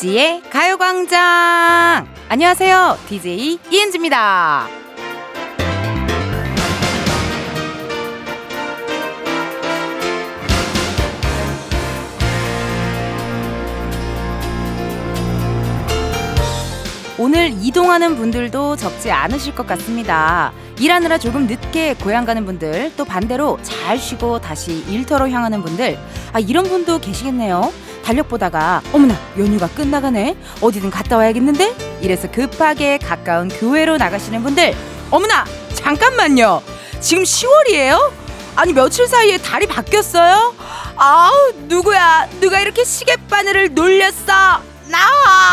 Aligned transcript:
이은지의 0.00 0.42
가요광장! 0.50 2.06
안녕하세요. 2.28 2.98
DJ 3.08 3.58
이은지입니다. 3.70 4.66
오늘 17.18 17.50
이동하는 17.60 18.16
분들도 18.16 18.76
적지 18.76 19.10
않으실 19.10 19.54
것 19.54 19.66
같습니다. 19.66 20.52
일하느라 20.78 21.18
조금 21.18 21.46
늦게 21.46 21.94
고향 21.94 22.24
가는 22.24 22.46
분들, 22.46 22.92
또 22.96 23.04
반대로 23.04 23.58
잘 23.62 23.98
쉬고 23.98 24.40
다시 24.40 24.82
일터로 24.88 25.28
향하는 25.28 25.62
분들, 25.62 25.98
아, 26.32 26.38
이런 26.38 26.64
분도 26.64 26.98
계시겠네요. 26.98 27.70
달력 28.10 28.28
보다가, 28.28 28.82
어머나, 28.92 29.14
연휴가 29.38 29.68
끝나가네? 29.68 30.36
어디든 30.60 30.90
갔다 30.90 31.16
와야겠는데? 31.16 32.00
이래서 32.00 32.28
급하게 32.28 32.98
가까운 32.98 33.48
교회로 33.48 33.98
나가시는 33.98 34.42
분들, 34.42 34.74
어머나, 35.12 35.44
잠깐만요. 35.74 36.60
지금 36.98 37.22
10월이에요? 37.22 38.10
아니, 38.56 38.72
며칠 38.72 39.06
사이에 39.06 39.38
달이 39.38 39.68
바뀌었어요? 39.68 40.54
아우, 40.96 41.52
누구야? 41.68 42.28
누가 42.40 42.60
이렇게 42.60 42.82
시계 42.82 43.14
바늘을 43.28 43.74
놀렸어? 43.74 44.60
나와! 44.88 45.49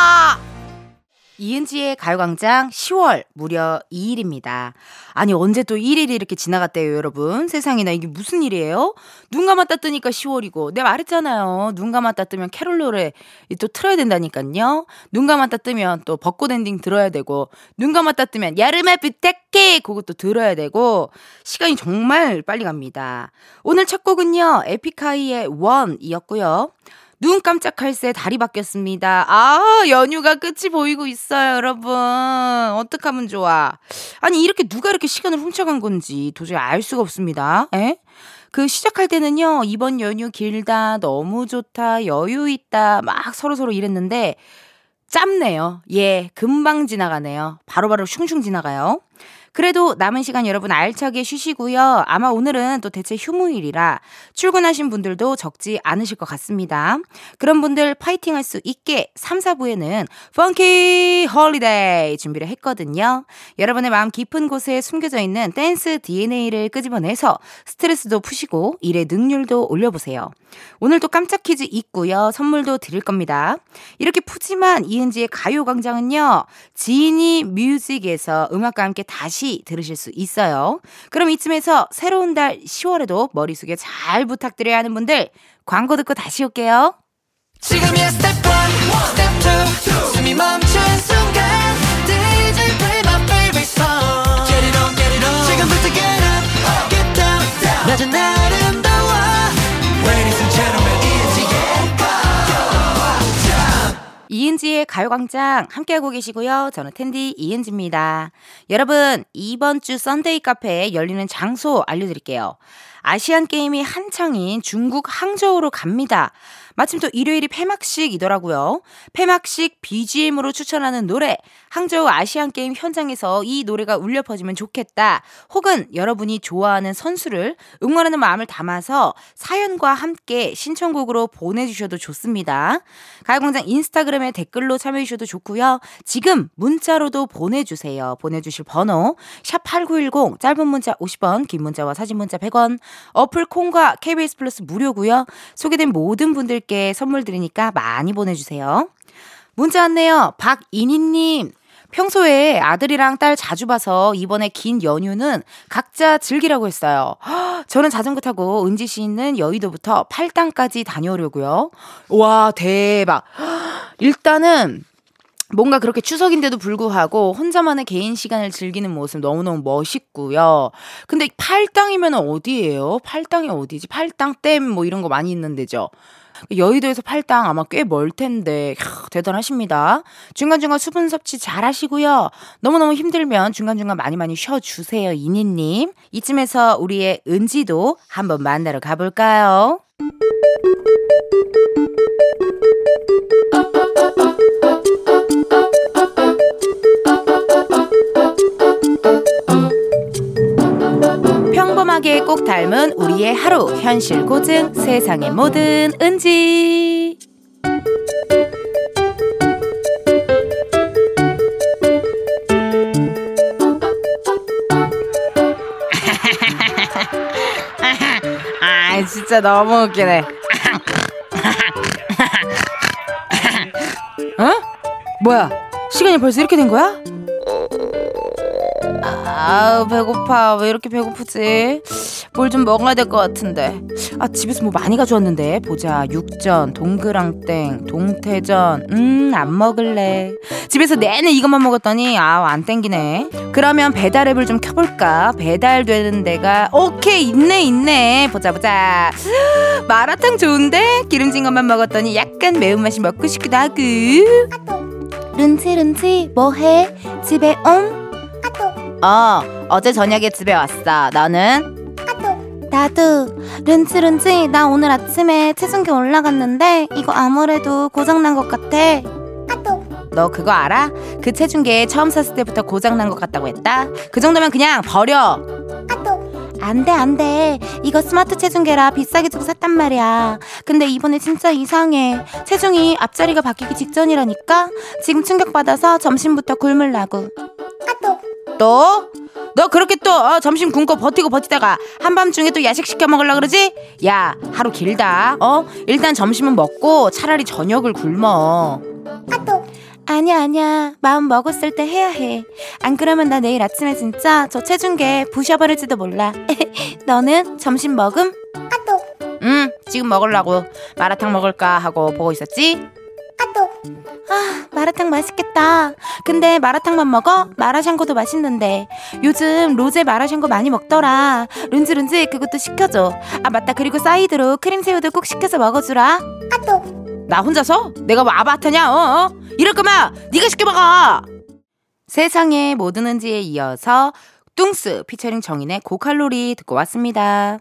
이은지의 1.40 1.96
가요광장 1.98 2.70
10월 2.70 3.24
무려 3.34 3.80
2일입니다. 3.92 4.74
아니, 5.14 5.34
언제 5.34 5.64
또 5.64 5.76
1일이 5.76 6.10
이렇게 6.10 6.36
지나갔대요, 6.36 6.96
여러분? 6.96 7.48
세상에나 7.48 7.92
이게 7.92 8.08
무슨 8.08 8.42
일이에요? 8.42 8.96
눈 9.32 9.46
감았다 9.46 9.76
뜨니까 9.78 10.10
10월이고. 10.10 10.74
내가 10.74 10.90
말했잖아요. 10.90 11.74
눈 11.76 11.92
감았다 11.92 12.26
뜨면 12.26 12.50
캐롤 12.50 12.80
노래 12.80 13.14
또 13.60 13.68
틀어야 13.68 13.96
된다니까요. 13.96 14.86
눈 15.12 15.28
감았다 15.28 15.58
뜨면 15.58 16.04
또 16.06 16.18
벚꽃 16.18 16.52
엔딩 16.52 16.80
들어야 16.80 17.10
되고, 17.10 17.50
눈 17.78 17.94
감았다 17.94 18.26
뜨면 18.26 18.58
여름아 18.58 18.98
부탁해! 18.98 19.80
그것도 19.84 20.14
들어야 20.14 20.56
되고, 20.56 21.12
시간이 21.44 21.76
정말 21.76 22.42
빨리 22.42 22.64
갑니다. 22.64 23.32
오늘 23.64 23.86
첫 23.86 24.04
곡은요, 24.04 24.64
에픽하이의 24.66 25.48
One이었고요. 25.48 26.72
눈 27.20 27.42
깜짝할 27.42 27.94
새 27.94 28.14
달이 28.14 28.38
바뀌었습니다. 28.38 29.26
아, 29.28 29.84
연휴가 29.90 30.36
끝이 30.36 30.70
보이고 30.72 31.08
있어요, 31.08 31.56
여러분. 31.56 31.92
어떡하면 31.92 33.28
좋아. 33.28 33.80
아니, 34.22 34.44
이렇게 34.44 34.64
누가 34.68 34.90
이렇게 34.90 35.08
시간을 35.08 35.40
훔쳐간 35.40 35.80
건지 35.80 36.32
도저히 36.36 36.58
알 36.58 36.82
수가 36.84 37.02
없습니다. 37.02 37.70
에? 37.74 37.98
그 38.52 38.68
시작할 38.68 39.08
때는요, 39.08 39.64
이번 39.66 40.00
연휴 40.00 40.30
길다, 40.30 41.00
너무 41.00 41.48
좋다, 41.48 42.06
여유 42.06 42.50
있다, 42.50 43.02
막 43.02 43.34
서로서로 43.34 43.72
이랬는데, 43.72 44.36
짧네요. 45.10 45.82
예, 45.94 46.30
금방 46.34 46.86
지나가네요. 46.86 47.60
바로바로 47.66 48.06
슝슝 48.06 48.42
지나가요. 48.42 49.02
그래도 49.58 49.96
남은 49.98 50.22
시간 50.22 50.46
여러분 50.46 50.72
알차게 50.72 51.24
쉬시고요. 51.24 52.04
아마 52.06 52.30
오늘은 52.30 52.82
또 52.82 52.92
대체 52.92 53.16
휴무일이라 53.18 54.02
출근하신 54.36 54.92
분들도 54.92 55.36
적지 55.36 55.80
않으실 55.84 56.16
것 56.16 56.28
같습니다. 56.30 57.00
그런 57.40 57.60
분들 57.62 57.96
파이팅 57.96 58.36
할 58.36 58.44
수 58.44 58.62
있게 58.64 59.12
3, 59.16 59.40
4부에는 59.40 60.08
funky 60.36 61.26
holiday 61.26 62.18
준비를 62.18 62.48
했거든요. 62.50 63.26
여러분의 63.58 63.90
마음 63.90 64.12
깊은 64.12 64.48
곳에 64.48 64.80
숨겨져 64.80 65.20
있는 65.20 65.52
댄스 65.52 66.00
DNA를 66.04 66.70
끄집어내서 66.70 67.40
스트레스도 67.66 68.20
푸시고 68.20 68.76
일의 68.80 69.08
능률도 69.10 69.68
올려보세요. 69.70 70.30
오늘도 70.80 71.08
깜짝 71.10 71.44
퀴즈 71.44 71.66
있고요. 71.70 72.32
선물도 72.34 72.78
드릴 72.78 73.02
겁니다. 73.02 73.58
이렇게 73.98 74.22
푸짐한 74.22 74.86
이은지의 74.86 75.28
가요광장은요. 75.30 76.46
지니 76.74 77.44
뮤직에서 77.44 78.50
음악과 78.54 78.84
함께 78.84 79.04
다시 79.04 79.47
들으실 79.66 79.96
수 79.96 80.12
있어요. 80.14 80.80
그럼 81.10 81.30
이쯤에서 81.30 81.88
새로운 81.92 82.34
달 82.34 82.60
10월에도 82.60 83.30
머릿속에 83.34 83.76
잘 83.76 84.26
부탁드려야 84.26 84.78
하는 84.78 84.94
분들 84.94 85.30
광고 85.66 85.96
듣고 85.98 86.14
다시 86.14 86.44
올게요. 86.44 86.94
지금이야 87.60 88.10
스텝 88.12 88.36
1, 88.36 88.52
스텝 89.10 90.08
2, 90.12 90.16
숨이 90.16 90.34
멈춘 90.36 90.82
순간 91.00 91.48
Get 95.88 96.04
up, 96.04 96.90
get 96.90 97.14
down. 97.16 97.88
낮은 97.88 98.14
아름다워 98.14 99.10
Ladies 100.06 100.40
and 100.42 100.52
gentlemen, 100.54 100.87
이은지의 104.30 104.86
가요광장 104.86 105.68
함께하고 105.70 106.10
계시고요. 106.10 106.72
저는 106.74 106.92
텐디 106.94 107.34
이은지입니다. 107.38 108.32
여러분, 108.70 109.24
이번 109.34 109.82
주 109.82 109.98
Sunday 109.98 110.40
카페에 110.40 110.94
열리는 110.94 111.28
장소 111.28 111.84
알려드릴게요. 111.88 112.58
아시안 113.02 113.48
게임이 113.48 113.82
한창인 113.82 114.62
중국 114.62 115.06
항저우로 115.08 115.72
갑니다. 115.72 116.34
마침 116.78 117.00
또 117.00 117.10
일요일이 117.12 117.48
폐막식이더라고요. 117.48 118.82
폐막식 119.12 119.82
BGM으로 119.82 120.52
추천하는 120.52 121.08
노래, 121.08 121.36
항저우 121.70 122.08
아시안 122.08 122.52
게임 122.52 122.74
현장에서 122.76 123.44
이 123.44 123.64
노래가 123.66 123.98
울려 123.98 124.22
퍼지면 124.22 124.54
좋겠다. 124.54 125.24
혹은 125.56 125.88
여러분이 125.96 126.40
좋아하는 126.40 126.94
선수를 126.94 127.56
응원하는 127.82 128.20
마음을 128.20 128.46
담아서 128.46 129.16
사연과 129.34 129.96
함께 129.96 130.54
신청곡으로 130.54 131.26
보내주셔도 131.26 131.98
좋습니다. 131.98 132.82
가요광장 133.24 133.64
인스타그램에 133.66 134.32
댓글로 134.32 134.78
참여해 134.78 135.04
주셔도 135.04 135.26
좋고요. 135.26 135.80
지금 136.06 136.50
문자로도 136.54 137.26
보내주세요. 137.26 138.18
보내주실 138.22 138.66
번호 138.66 139.16
샵8910 139.42 140.40
짧은 140.40 140.68
문자 140.68 140.94
50원 140.94 141.48
긴 141.48 141.64
문자와 141.64 141.96
사진 141.96 142.18
문자 142.18 142.38
100원 142.38 142.78
어플 143.14 143.48
콩과 143.48 143.96
KBS 143.96 144.38
플러스 144.38 144.62
무료고요. 144.62 145.26
소개된 145.56 145.90
모든 145.90 146.36
분들께 146.36 146.67
선물 146.94 147.24
드리니까 147.24 147.72
많이 147.72 148.14
보내주세요. 148.14 148.90
문자 149.56 149.82
왔네요. 149.82 150.34
박인희님. 150.38 151.52
평소에 151.90 152.60
아들이랑 152.60 153.18
딸 153.18 153.38
자주 153.38 153.66
봐서 153.66 154.14
이번에 154.14 154.50
긴 154.50 154.84
연휴는 154.84 155.42
각자 155.70 156.18
즐기라고 156.18 156.68
했어요. 156.68 157.16
저는 157.68 157.90
자전거 157.90 158.20
타고 158.20 158.66
은지 158.66 158.86
씨는 158.88 159.38
여의도부터 159.38 160.04
팔당까지 160.10 160.84
다녀오려고요. 160.84 161.72
와, 162.10 162.52
대박. 162.56 163.24
일단은 164.00 164.84
뭔가 165.56 165.80
그렇게 165.80 166.02
추석인데도 166.02 166.58
불구하고 166.58 167.32
혼자만의 167.32 167.86
개인 167.86 168.16
시간을 168.16 168.52
즐기는 168.52 168.94
모습 168.94 169.22
너무너무 169.22 169.62
멋있고요. 169.64 170.72
근데 171.08 171.30
팔당이면 171.38 172.16
어디예요? 172.16 173.00
팔당이 173.06 173.50
어디지? 173.50 173.88
팔당 173.88 174.36
댐 174.42 174.64
뭐 174.70 174.84
이런 174.84 175.02
거 175.02 175.08
많이 175.08 175.32
있는 175.32 175.56
데죠. 175.56 175.90
여의도에서 176.56 177.02
팔당 177.02 177.46
아마 177.46 177.64
꽤 177.64 177.84
멀 177.84 178.12
텐데 178.12 178.76
캬, 178.78 179.10
대단하십니다. 179.12 180.04
중간중간 180.34 180.78
수분 180.80 181.10
섭취 181.10 181.40
잘 181.40 181.64
하시고요. 181.64 182.30
너무너무 182.60 182.94
힘들면 182.94 183.54
중간중간 183.54 183.98
많이 183.98 184.18
많이 184.18 184.36
쉬어주세요. 184.36 185.14
이니님. 185.14 185.92
이쯤에서 186.12 186.78
우리의 186.80 187.22
은지도 187.28 187.98
한번 188.08 188.44
만나러 188.44 188.80
가볼까요? 188.80 189.80
평범하게 201.98 202.22
꼭 202.22 202.46
닮은 202.46 202.94
우리의 202.94 203.34
하루 203.34 203.76
현실 203.82 204.24
고증 204.26 204.74
세상의 204.74 205.32
모든 205.32 205.92
은지 206.02 207.18
아 218.62 219.06
진짜 219.06 219.42
너무 219.42 219.84
웃기네 219.84 220.24
어? 224.38 224.52
뭐야 225.24 225.50
시간이 225.92 226.20
벌써 226.20 226.42
이렇게 226.42 226.56
된 226.56 226.68
거야? 226.68 227.07
아우 229.40 229.88
배고파 229.88 230.56
왜 230.56 230.70
이렇게 230.70 230.90
배고프지 230.90 231.82
뭘 232.34 232.50
좀 232.50 232.64
먹어야 232.66 232.94
될 232.94 233.06
것 233.10 233.18
같은데. 233.18 233.80
아, 234.20 234.28
집에서 234.28 234.64
뭐 234.64 234.72
많이 234.72 234.96
가져왔는데. 234.96 235.60
보자. 235.62 236.06
육전, 236.12 236.74
동그랑땡, 236.74 237.86
동태전. 237.88 238.88
음, 238.92 239.32
안 239.36 239.58
먹을래. 239.58 240.34
집에서 240.70 240.96
내내 240.96 241.32
이것만 241.32 241.62
먹었더니, 241.64 242.18
아, 242.18 242.46
안 242.48 242.64
땡기네. 242.64 243.30
그러면 243.54 243.92
배달 243.92 244.28
앱을 244.28 244.46
좀 244.46 244.60
켜볼까? 244.60 245.34
배달되는 245.38 246.24
데가, 246.24 246.70
오케이, 246.72 247.24
있네, 247.30 247.64
있네. 247.64 248.30
보자, 248.32 248.52
보자. 248.52 249.12
마라탕 249.88 250.38
좋은데? 250.38 251.04
기름진 251.10 251.44
것만 251.44 251.66
먹었더니 251.68 252.16
약간 252.16 252.60
매운맛이 252.60 253.00
먹고 253.02 253.28
싶기도 253.28 253.58
하고. 253.58 253.76
른치, 255.38 255.76
른치, 255.76 256.32
뭐해? 256.36 256.96
집에 257.26 257.56
옴? 257.66 257.97
어, 259.02 259.42
어제 259.70 259.94
저녁에 259.94 260.30
집에 260.30 260.54
왔어. 260.54 261.10
너는? 261.14 261.96
나도. 262.70 263.28
른치, 263.66 264.02
른치, 264.02 264.48
나 264.48 264.68
오늘 264.68 264.92
아침에 264.92 265.54
체중계 265.54 265.92
올라갔는데, 265.92 266.88
이거 266.96 267.12
아무래도 267.12 267.90
고장난 267.90 268.36
것 268.36 268.48
같아. 268.48 268.78
너 270.12 270.30
그거 270.30 270.52
알아? 270.52 270.90
그 271.22 271.32
체중계 271.32 271.86
처음 271.86 272.10
샀을 272.10 272.34
때부터 272.36 272.64
고장난 272.64 273.10
것 273.10 273.20
같다고 273.20 273.48
했다? 273.48 273.88
그 274.12 274.20
정도면 274.20 274.50
그냥 274.52 274.82
버려! 274.82 275.40
안 276.60 276.84
돼, 276.84 276.92
안 276.92 277.16
돼. 277.18 277.60
이거 277.84 278.02
스마트 278.02 278.36
체중계라 278.36 278.90
비싸게 278.92 279.30
주고 279.30 279.44
샀단 279.44 279.72
말이야. 279.72 280.40
근데 280.66 280.88
이번에 280.88 281.20
진짜 281.20 281.52
이상해. 281.52 282.20
체중이 282.46 282.98
앞자리가 283.00 283.42
바뀌기 283.42 283.76
직전이라니까? 283.76 284.70
지금 285.04 285.24
충격받아서 285.24 286.00
점심부터 286.00 286.56
굶으려고. 286.56 287.30
또? 288.58 289.12
너 289.56 289.68
그렇게 289.70 289.96
또 289.96 290.12
어, 290.12 290.40
점심 290.40 290.72
굶고 290.72 290.98
버티고 290.98 291.30
버티다가 291.30 291.78
한밤중에 292.00 292.52
또 292.52 292.64
야식 292.64 292.86
시켜 292.86 293.08
먹으려 293.08 293.34
그러지? 293.36 293.74
야 294.06 294.36
하루 294.54 294.72
길다 294.72 295.38
어? 295.40 295.66
일단 295.88 296.14
점심은 296.14 296.56
먹고 296.56 297.10
차라리 297.10 297.44
저녁을 297.44 297.94
굶어 297.94 298.82
아니야 300.06 300.44
아니야 300.44 300.94
마음 301.02 301.28
먹었을 301.28 301.76
때 301.76 301.86
해야 301.86 302.08
해안 302.10 302.98
그러면 302.98 303.30
나 303.30 303.40
내일 303.40 303.62
아침에 303.62 303.96
진짜 303.96 304.48
저 304.48 304.64
체중계 304.64 305.26
부셔버릴지도 305.34 305.98
몰라 305.98 306.32
너는 307.06 307.58
점심 307.58 307.96
먹음? 307.96 308.32
응 309.42 309.72
지금 309.90 310.08
먹으려고 310.08 310.64
마라탕 310.98 311.32
먹을까 311.34 311.78
하고 311.80 312.12
보고 312.12 312.32
있었지? 312.32 312.80
아, 313.40 313.67
마라탕 314.72 315.10
맛있겠다. 315.10 315.94
근데 316.24 316.60
마라탕만 316.60 317.10
먹어? 317.10 317.50
마라샹궈도 317.58 318.14
맛있는데. 318.14 318.88
요즘 319.24 319.76
로제 319.76 320.04
마라샹궈 320.04 320.48
많이 320.48 320.70
먹더라. 320.70 321.48
룬즈룬즈 321.72 322.28
그것도 322.32 322.58
시켜줘. 322.58 323.14
아, 323.44 323.50
맞다. 323.50 323.74
그리고 323.74 323.98
사이드로 324.00 324.58
크림새우도 324.58 325.12
꼭 325.12 325.26
시켜서 325.26 325.58
먹어주라. 325.58 326.20
나 327.28 327.42
혼자서? 327.42 327.94
내가 328.02 328.24
뭐 328.24 328.32
아바타냐? 328.32 328.92
어? 328.92 328.96
어? 328.96 329.36
이럴 329.58 329.74
거면 329.74 330.30
네가 330.32 330.48
시켜 330.50 330.66
먹어. 330.66 331.22
세상에 332.08 332.76
뭐 332.76 332.92
드는지에 332.92 333.42
이어서 333.42 334.14
뚱스 334.56 335.04
피처링 335.08 335.42
정인의 335.42 335.82
고칼로리 335.84 336.56
듣고 336.56 336.76
왔습니다. 336.76 337.60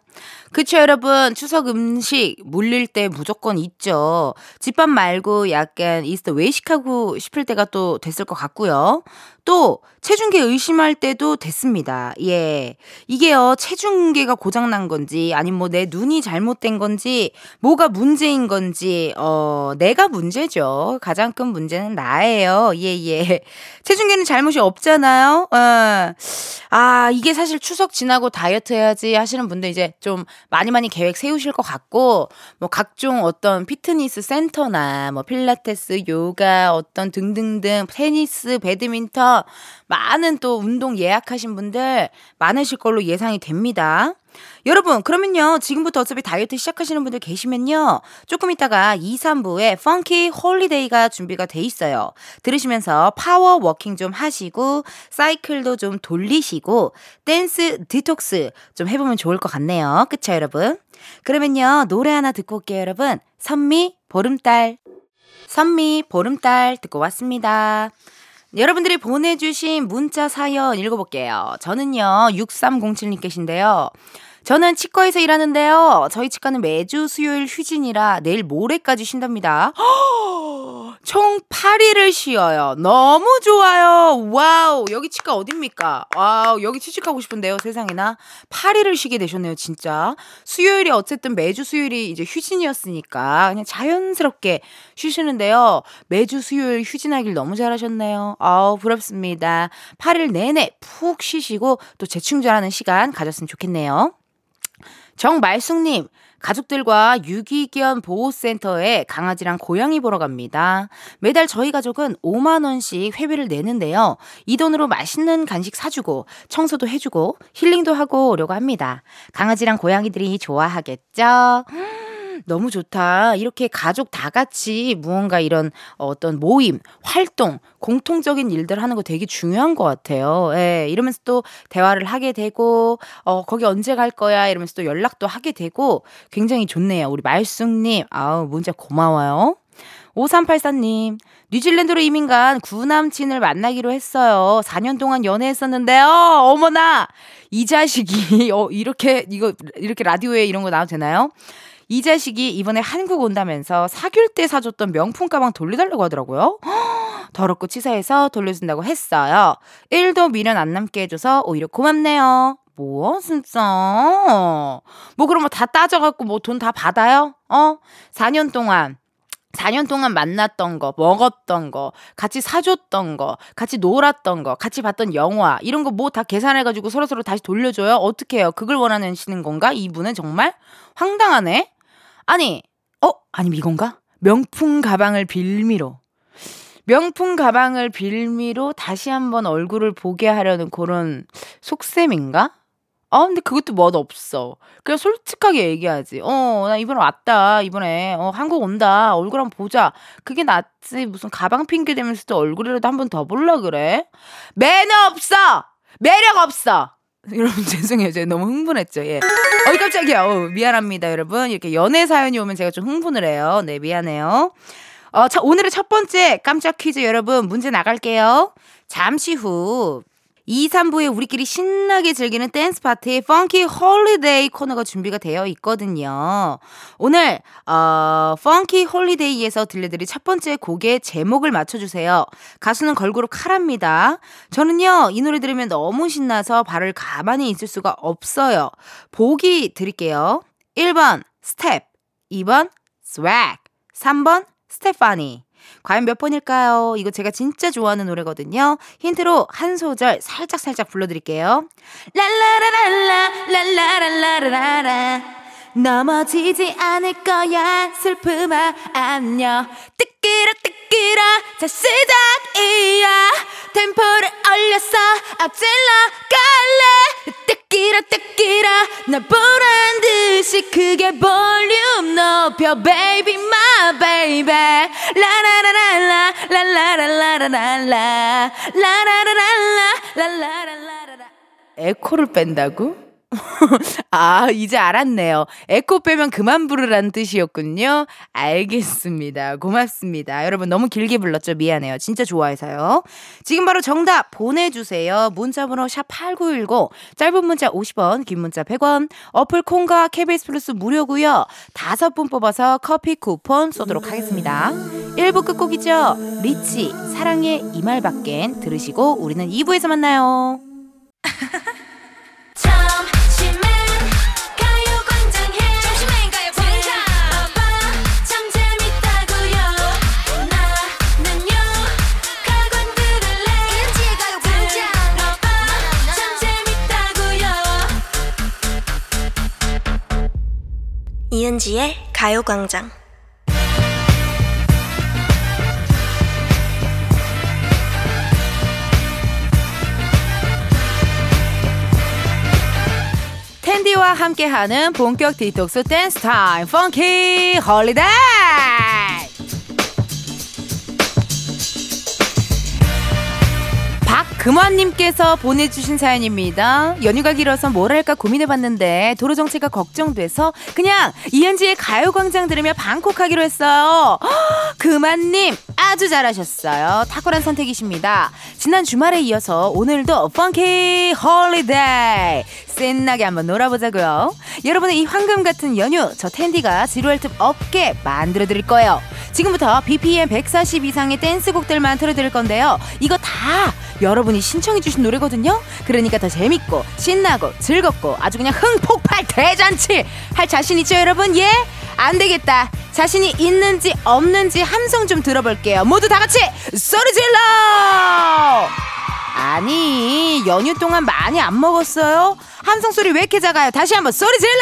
그쵸 0.52 0.78
여러분 0.78 1.34
추석 1.34 1.68
음식 1.68 2.36
물릴 2.44 2.86
때 2.86 3.08
무조건 3.08 3.58
있죠. 3.58 4.34
집밥 4.60 4.88
말고 4.88 5.50
약간 5.50 6.04
이스터 6.04 6.32
외식하고 6.32 7.18
싶을 7.18 7.44
때가 7.44 7.66
또 7.66 7.98
됐을 7.98 8.24
것 8.24 8.34
같고요. 8.34 9.02
또 9.44 9.78
체중계 10.00 10.40
의심할 10.40 10.94
때도 10.96 11.36
됐습니다. 11.36 12.12
예. 12.22 12.76
이게요, 13.06 13.54
체중계가 13.58 14.34
고장난 14.34 14.88
건지, 14.88 15.32
아니면 15.34 15.58
뭐 15.58 15.68
내 15.68 15.86
눈이 15.88 16.22
잘못된 16.22 16.78
건지, 16.78 17.30
뭐가 17.60 17.88
문제인 17.88 18.48
건지, 18.48 19.12
어, 19.16 19.72
내가 19.78 20.08
문제죠. 20.08 20.98
가장 21.00 21.32
큰 21.32 21.48
문제는 21.48 21.94
나예요. 21.94 22.72
예, 22.76 22.96
예. 23.06 23.40
체중계는 23.84 24.24
잘못이 24.24 24.58
없잖아요. 24.58 25.48
어. 25.50 26.12
아, 26.70 27.10
이게 27.12 27.34
사실 27.34 27.58
추석 27.58 27.92
지나고 27.92 28.30
다이어트 28.30 28.72
해야지 28.72 29.14
하시는 29.14 29.46
분들 29.48 29.68
이제 29.68 29.92
좀 30.06 30.24
많이 30.50 30.70
많이 30.70 30.88
계획 30.88 31.16
세우실 31.16 31.50
것 31.50 31.62
같고, 31.62 32.28
뭐 32.58 32.68
각종 32.68 33.24
어떤 33.24 33.66
피트니스 33.66 34.22
센터나 34.22 35.10
뭐 35.10 35.24
필라테스, 35.24 36.04
요가, 36.06 36.72
어떤 36.72 37.10
등등등, 37.10 37.86
테니스, 37.90 38.60
배드민턴, 38.60 39.42
많은 39.88 40.38
또 40.38 40.58
운동 40.58 40.96
예약하신 40.96 41.56
분들 41.56 42.08
많으실 42.38 42.78
걸로 42.78 43.02
예상이 43.02 43.40
됩니다. 43.40 44.14
여러분, 44.66 45.02
그러면요, 45.02 45.58
지금부터 45.60 46.00
어차피 46.00 46.22
다이어트 46.22 46.56
시작하시는 46.56 47.02
분들 47.04 47.20
계시면요, 47.20 48.00
조금 48.26 48.50
있다가 48.50 48.96
2, 48.96 49.16
3부에 49.16 49.82
funky 49.82 50.28
holiday가 50.28 51.08
준비가 51.08 51.46
돼 51.46 51.60
있어요. 51.60 52.12
들으시면서 52.42 53.12
파워 53.16 53.58
워킹 53.62 53.96
좀 53.96 54.12
하시고, 54.12 54.84
사이클도 55.10 55.76
좀 55.76 55.98
돌리시고, 56.00 56.94
댄스 57.24 57.84
디톡스 57.86 58.50
좀 58.74 58.88
해보면 58.88 59.16
좋을 59.16 59.38
것 59.38 59.50
같네요. 59.50 60.06
그쵸, 60.10 60.32
여러분? 60.32 60.78
그러면요, 61.22 61.86
노래 61.88 62.10
하나 62.10 62.32
듣고 62.32 62.56
올게요, 62.56 62.80
여러분. 62.80 63.20
선미, 63.38 63.96
보름달. 64.08 64.78
선미, 65.46 66.04
보름달 66.08 66.76
듣고 66.78 66.98
왔습니다. 66.98 67.90
여러분들이 68.54 68.96
보내주신 68.96 69.88
문자 69.88 70.28
사연 70.28 70.78
읽어볼게요. 70.78 71.56
저는요, 71.60 72.28
6307님께신데요. 72.32 73.90
저는 74.46 74.76
치과에서 74.76 75.18
일하는데요. 75.18 76.06
저희 76.12 76.28
치과는 76.28 76.60
매주 76.60 77.08
수요일 77.08 77.46
휴진이라 77.46 78.20
내일 78.20 78.44
모레까지 78.44 79.04
쉰답니다. 79.04 79.72
총 81.02 81.40
8일을 81.48 82.12
쉬어요. 82.12 82.76
너무 82.78 83.26
좋아요. 83.42 84.30
Wow. 84.30 84.84
여기 84.92 85.08
치과 85.08 85.34
어딥니까? 85.34 86.06
Wow. 86.14 86.62
여기 86.62 86.78
취직하고 86.78 87.20
싶은데요. 87.20 87.56
세상에나. 87.60 88.18
8일을 88.48 88.96
쉬게 88.96 89.18
되셨네요. 89.18 89.56
진짜. 89.56 90.14
수요일이 90.44 90.90
어쨌든 90.90 91.34
매주 91.34 91.64
수요일이 91.64 92.08
이제 92.12 92.22
휴진이었으니까 92.22 93.48
그냥 93.48 93.64
자연스럽게 93.64 94.60
쉬시는데요. 94.94 95.82
매주 96.06 96.40
수요일 96.40 96.82
휴진하길 96.82 97.34
너무 97.34 97.56
잘하셨네요. 97.56 98.36
아우, 98.38 98.76
부럽습니다. 98.76 99.70
8일 99.98 100.30
내내 100.30 100.70
푹 100.78 101.20
쉬시고 101.20 101.80
또 101.98 102.06
재충전하는 102.06 102.70
시간 102.70 103.10
가졌으면 103.10 103.48
좋겠네요. 103.48 104.12
정말숙님, 105.16 106.08
가족들과 106.40 107.18
유기견 107.24 108.02
보호센터에 108.02 109.04
강아지랑 109.08 109.58
고양이 109.58 110.00
보러 110.00 110.18
갑니다. 110.18 110.88
매달 111.18 111.46
저희 111.46 111.72
가족은 111.72 112.16
5만원씩 112.22 113.18
회비를 113.18 113.48
내는데요. 113.48 114.16
이 114.44 114.56
돈으로 114.56 114.86
맛있는 114.86 115.46
간식 115.46 115.74
사주고, 115.74 116.26
청소도 116.48 116.86
해주고, 116.86 117.36
힐링도 117.54 117.94
하고 117.94 118.28
오려고 118.30 118.52
합니다. 118.52 119.02
강아지랑 119.32 119.78
고양이들이 119.78 120.38
좋아하겠죠? 120.38 121.64
너무 122.46 122.70
좋다. 122.70 123.34
이렇게 123.34 123.68
가족 123.68 124.10
다 124.10 124.30
같이 124.30 124.94
무언가 124.98 125.40
이런 125.40 125.70
어떤 125.98 126.38
모임, 126.38 126.78
활동, 127.02 127.58
공통적인 127.80 128.50
일들 128.50 128.80
하는 128.82 128.96
거 128.96 129.02
되게 129.02 129.26
중요한 129.26 129.74
것 129.74 129.84
같아요. 129.84 130.52
예, 130.54 130.86
이러면서 130.88 131.20
또 131.24 131.42
대화를 131.68 132.04
하게 132.04 132.32
되고, 132.32 132.98
어, 133.24 133.44
거기 133.44 133.64
언제 133.64 133.94
갈 133.96 134.10
거야? 134.10 134.48
이러면서 134.48 134.74
또 134.74 134.84
연락도 134.84 135.26
하게 135.26 135.52
되고, 135.52 136.04
굉장히 136.30 136.66
좋네요. 136.66 137.08
우리 137.08 137.20
말숙님, 137.22 138.06
아우, 138.10 138.46
문자 138.46 138.72
고마워요. 138.72 139.56
5384님, 140.14 141.18
뉴질랜드로 141.50 142.00
이민 142.00 142.26
간 142.26 142.58
구남친을 142.60 143.38
만나기로 143.38 143.92
했어요. 143.92 144.62
4년 144.64 144.98
동안 144.98 145.24
연애했었는데요. 145.24 146.06
어머나! 146.06 147.06
이 147.50 147.66
자식이, 147.66 148.50
어, 148.50 148.68
이렇게, 148.70 149.26
이거, 149.30 149.52
이렇게 149.76 150.04
라디오에 150.04 150.46
이런 150.46 150.62
거 150.62 150.70
나와도 150.70 150.88
되나요? 150.88 151.30
이 151.88 152.02
자식이 152.02 152.50
이번에 152.50 152.80
한국 152.80 153.20
온다면서 153.22 153.86
사귈 153.88 154.30
때 154.34 154.46
사줬던 154.48 154.92
명품 154.92 155.28
가방 155.28 155.52
돌려달라고 155.52 156.02
하더라고요. 156.04 156.58
더럽고 157.32 157.66
치사해서 157.68 158.28
돌려준다고 158.30 158.82
했어요. 158.84 159.54
1도 159.90 160.32
미련 160.32 160.56
안 160.56 160.72
남게 160.72 161.02
해줘서 161.02 161.42
오히려 161.46 161.66
고맙네요. 161.68 162.58
뭐 162.76 163.20
진짜 163.20 163.60
뭐뭐다 165.16 165.66
따져갖고 165.66 166.24
뭐 166.24 166.38
돈 166.40 166.58
다 166.58 166.72
받아요? 166.72 167.34
어? 167.48 167.78
4년 168.12 168.52
동안 168.52 168.98
4년 169.52 169.88
동안 169.88 170.12
만났던 170.12 170.78
거, 170.78 170.92
먹었던 170.98 171.70
거, 171.70 171.92
같이 172.14 172.42
사줬던 172.42 173.16
거, 173.16 173.38
같이 173.54 173.78
놀았던 173.78 174.42
거, 174.42 174.54
같이 174.54 174.82
봤던 174.82 175.14
영화, 175.14 175.58
이런 175.62 175.82
거 175.82 175.90
뭐 175.90 176.10
다 176.10 176.22
계산해가지고 176.24 176.90
서로서로 176.90 177.22
다시 177.22 177.42
돌려줘요? 177.42 177.94
어떻게 177.94 178.38
해요? 178.40 178.52
그걸 178.52 178.76
원하는 178.76 179.14
건가? 179.42 179.72
이분은 179.72 180.12
정말 180.14 180.52
황당하네? 180.94 181.72
아니, 182.26 182.62
어? 183.04 183.10
아니면 183.32 183.58
이건가? 183.58 183.98
명품 184.18 184.80
가방을 184.80 185.24
빌미로. 185.24 186.00
명품 186.84 187.36
가방을 187.36 187.90
빌미로 187.90 188.72
다시 188.72 189.10
한번 189.10 189.46
얼굴을 189.46 189.92
보게 189.92 190.28
하려는 190.28 190.70
그런 190.70 191.26
속셈인가? 191.60 192.52
아, 193.10 193.18
근데 193.26 193.40
그것도 193.40 193.72
멋 193.74 193.94
없어. 193.94 194.56
그냥 194.82 194.98
솔직하게 194.98 195.68
얘기하지. 195.70 196.20
어, 196.22 196.66
나 196.68 196.76
이번에 196.76 196.98
왔다. 196.98 197.62
이번에, 197.62 198.14
어, 198.14 198.30
한국 198.30 198.62
온다. 198.62 199.16
얼굴 199.16 199.40
한번 199.40 199.50
보자. 199.56 199.92
그게 200.24 200.42
낫지. 200.42 201.06
무슨 201.06 201.30
가방 201.30 201.66
핑계 201.66 201.94
대면서 201.94 202.24
또 202.26 202.36
얼굴이라도 202.36 202.86
한 202.86 202.96
번 202.96 203.08
더 203.08 203.24
볼라 203.24 203.58
그래? 203.60 204.06
매너 204.54 205.06
없어! 205.12 205.36
매력 206.00 206.36
없어! 206.38 206.95
여러분 207.34 207.64
죄송해요. 207.64 208.12
제가 208.12 208.26
너무 208.26 208.46
흥분했죠. 208.46 209.04
예. 209.06 209.20
어이 209.68 209.78
깜짝이야. 209.78 210.24
어, 210.24 210.34
미안합니다, 210.48 211.10
여러분. 211.10 211.50
이렇게 211.50 211.72
연애 211.74 212.06
사연이 212.06 212.38
오면 212.38 212.56
제가 212.56 212.70
좀 212.70 212.86
흥분을 212.86 213.24
해요. 213.24 213.62
네, 213.64 213.78
미안해요. 213.78 214.52
어, 215.12 215.28
자, 215.28 215.40
오늘의 215.42 215.70
첫 215.70 215.88
번째 215.88 216.38
깜짝 216.44 216.76
퀴즈 216.78 217.02
여러분 217.04 217.48
문제 217.48 217.70
나갈게요. 217.70 218.52
잠시 218.86 219.34
후 219.34 220.02
2, 220.48 220.68
3부에 220.68 221.14
우리끼리 221.14 221.44
신나게 221.44 222.12
즐기는 222.12 222.48
댄스 222.50 222.80
파티 222.80 223.20
funky 223.20 223.64
holiday 223.64 224.48
코너가 224.50 224.84
준비가 224.84 225.18
되어 225.18 225.44
있거든요. 225.48 226.58
오늘 226.98 227.40
어 227.66 228.36
funky 228.40 228.84
holiday에서 228.84 229.64
들려드릴 229.64 230.06
첫 230.06 230.22
번째 230.22 230.54
곡의 230.56 231.00
제목을 231.00 231.50
맞춰주세요. 231.50 232.24
가수는 232.60 232.94
걸그룹 232.94 233.30
카라입니다. 233.32 234.18
저는요 234.50 235.10
이 235.10 235.20
노래 235.20 235.40
들으면 235.40 235.68
너무 235.68 236.08
신나서 236.08 236.62
발을 236.62 236.92
가만히 236.92 237.50
있을 237.50 237.66
수가 237.66 237.96
없어요. 237.98 238.70
보기 239.10 239.74
드릴게요. 239.74 240.42
1번 240.76 241.24
스텝, 241.42 241.86
2번 242.30 242.70
swag, 243.02 243.58
3번 243.94 244.46
스테파니. 244.68 245.45
과연 245.86 246.04
몇 246.04 246.18
번일까요? 246.18 246.96
이거 246.98 247.12
제가 247.12 247.30
진짜 247.30 247.70
좋아하는 247.70 248.06
노래거든요. 248.06 248.76
힌트로 248.98 249.46
한 249.48 249.76
소절 249.76 250.18
살짝 250.20 250.58
살짝 250.58 250.88
불러드릴게요. 250.88 251.68
랄라라랄라 252.12 253.30
랄라랄라라라 253.48 255.45
넘어지지 255.76 256.74
않을 256.78 257.12
거야 257.22 257.92
슬픔아 258.00 258.74
안녕 258.94 259.66
뜨끼라 259.98 260.52
뜨끼라 260.62 261.22
자 261.60 261.66
시작이야 261.66 263.30
템포를 263.74 264.30
올렸어 264.50 264.96
앞질러 265.38 265.92
갈래 266.32 267.34
뜨끼라 267.46 268.00
뜨끼라 268.08 268.86
나 269.08 269.18
보란 269.18 270.00
듯이 270.00 270.62
크게 270.70 271.10
볼륨 271.18 272.14
높여 272.14 272.74
baby 272.82 273.34
my 273.34 273.98
baby 273.98 274.88
라라라랄라 275.14 276.32
라 276.48 276.62
라라라라라 276.62 277.48
라 277.84 278.52
라라랄라 278.74 279.92
라라라라라 280.14 281.26
에코를 281.76 282.32
뺀다고? 282.32 283.05
아, 284.10 284.48
이제 284.50 284.76
알았네요. 284.76 285.46
에코 285.68 286.00
빼면 286.00 286.30
그만 286.30 286.66
부르라는 286.66 287.12
뜻이었군요. 287.12 288.06
알겠습니다. 288.32 289.56
고맙습니다. 289.56 290.44
여러분 290.44 290.68
너무 290.68 290.88
길게 290.88 291.18
불렀죠? 291.18 291.54
미안해요. 291.54 291.98
진짜 291.98 292.24
좋아해서요. 292.24 293.02
지금 293.44 293.64
바로 293.64 293.80
정답 293.80 294.30
보내주세요. 294.30 295.30
문자번호 295.34 295.86
샵8910, 295.86 296.90
짧은 297.16 297.44
문자 297.44 297.70
50원, 297.70 298.24
긴 298.24 298.40
문자 298.40 298.62
100원, 298.62 299.08
어플 299.32 299.62
콩과 299.62 300.08
KBS 300.08 300.46
플러스 300.46 300.70
무료고요 300.72 301.46
다섯 301.72 302.14
분 302.14 302.28
뽑아서 302.28 302.78
커피 302.78 303.14
쿠폰 303.14 303.72
쏘도록 303.72 304.10
하겠습니다. 304.10 304.72
1부 305.16 305.44
끝곡이죠. 305.44 306.16
리치, 306.42 306.90
사랑의 307.14 307.62
이 307.74 307.82
말밖엔 307.82 308.60
들으시고 308.60 309.22
우리는 309.22 309.48
2부에서 309.48 309.88
만나요. 309.88 310.60
이은지의 331.36 331.94
가요광장. 332.14 332.90
텐디와 343.60 344.14
함께하는 344.14 344.94
본격 344.94 345.36
디톡스 345.36 345.82
댄스 345.84 346.20
타임 346.20 346.66
funky 346.68 347.58
holiday 347.58 348.04
금환님께서 354.46 355.34
보내주신 355.34 355.98
사연입니다. 355.98 356.94
연휴가 357.02 357.32
길어서 357.32 357.68
뭘 357.68 357.90
할까 357.90 358.14
고민해봤는데 358.14 359.16
도로 359.18 359.34
정체가 359.34 359.66
걱정돼서 359.66 360.52
그냥 360.76 361.12
이은지의 361.32 361.74
가요광장 361.74 362.46
들으며 362.46 362.72
방콕하기로 362.74 363.42
했어요. 363.42 364.20
금환님 364.78 365.56
아주 365.76 366.08
잘하셨어요. 366.08 367.04
탁월한 367.08 367.42
선택이십니다. 367.42 368.32
지난 368.58 368.84
주말에 368.84 369.20
이어서 369.20 369.68
오늘도 369.68 370.30
funky 370.30 371.12
holiday 371.12 372.44
신나게 372.76 373.24
한번 373.24 373.46
놀아보자고요. 373.46 374.34
여러분의 374.64 375.00
이 375.00 375.04
황금 375.04 375.42
같은 375.42 375.76
연휴 375.76 376.12
저 376.16 376.28
텐디가 376.28 376.86
지루할 376.86 377.20
틈 377.20 377.30
없게 377.38 377.94
만들어 378.04 378.46
드릴 378.46 378.66
거예요. 378.66 379.00
지금부터 379.32 379.80
BPM 379.82 380.28
140 380.28 380.84
이상의 380.86 381.18
댄스곡들만 381.20 381.98
틀어드릴 381.98 382.30
건데요. 382.30 382.78
이거 383.00 383.16
다 383.18 383.72
여러분이 384.00 384.40
신청해주신 384.40 385.02
노래거든요. 385.02 385.60
그러니까 385.86 386.18
더 386.18 386.28
재밌고 386.28 386.84
신나고 386.96 387.52
즐겁고 387.58 388.16
아주 388.18 388.38
그냥 388.38 388.52
흥폭발 388.54 389.26
대잔치 389.28 390.04
할 390.34 390.46
자신 390.46 390.78
있죠, 390.78 390.94
여러분? 390.94 391.36
예? 391.36 391.48
안 391.96 392.18
되겠다. 392.18 392.70
자신이 392.92 393.34
있는지 393.38 393.92
없는지 394.04 394.62
함성 394.62 395.06
좀 395.06 395.22
들어볼게요. 395.22 395.84
모두 395.84 396.08
다 396.08 396.18
같이 396.18 396.38
소리 396.76 397.12
질러! 397.12 398.68
아니, 399.38 400.42
연휴 400.46 400.72
동안 400.74 401.04
많이 401.04 401.38
안 401.40 401.60
먹었어요? 401.60 402.36
함성 402.66 402.90
소리 402.90 403.12
왜 403.12 403.20
이렇게 403.20 403.38
작아요? 403.38 403.70
다시 403.70 403.94
한번 403.94 404.10
소리 404.10 404.36
질러! 404.40 404.52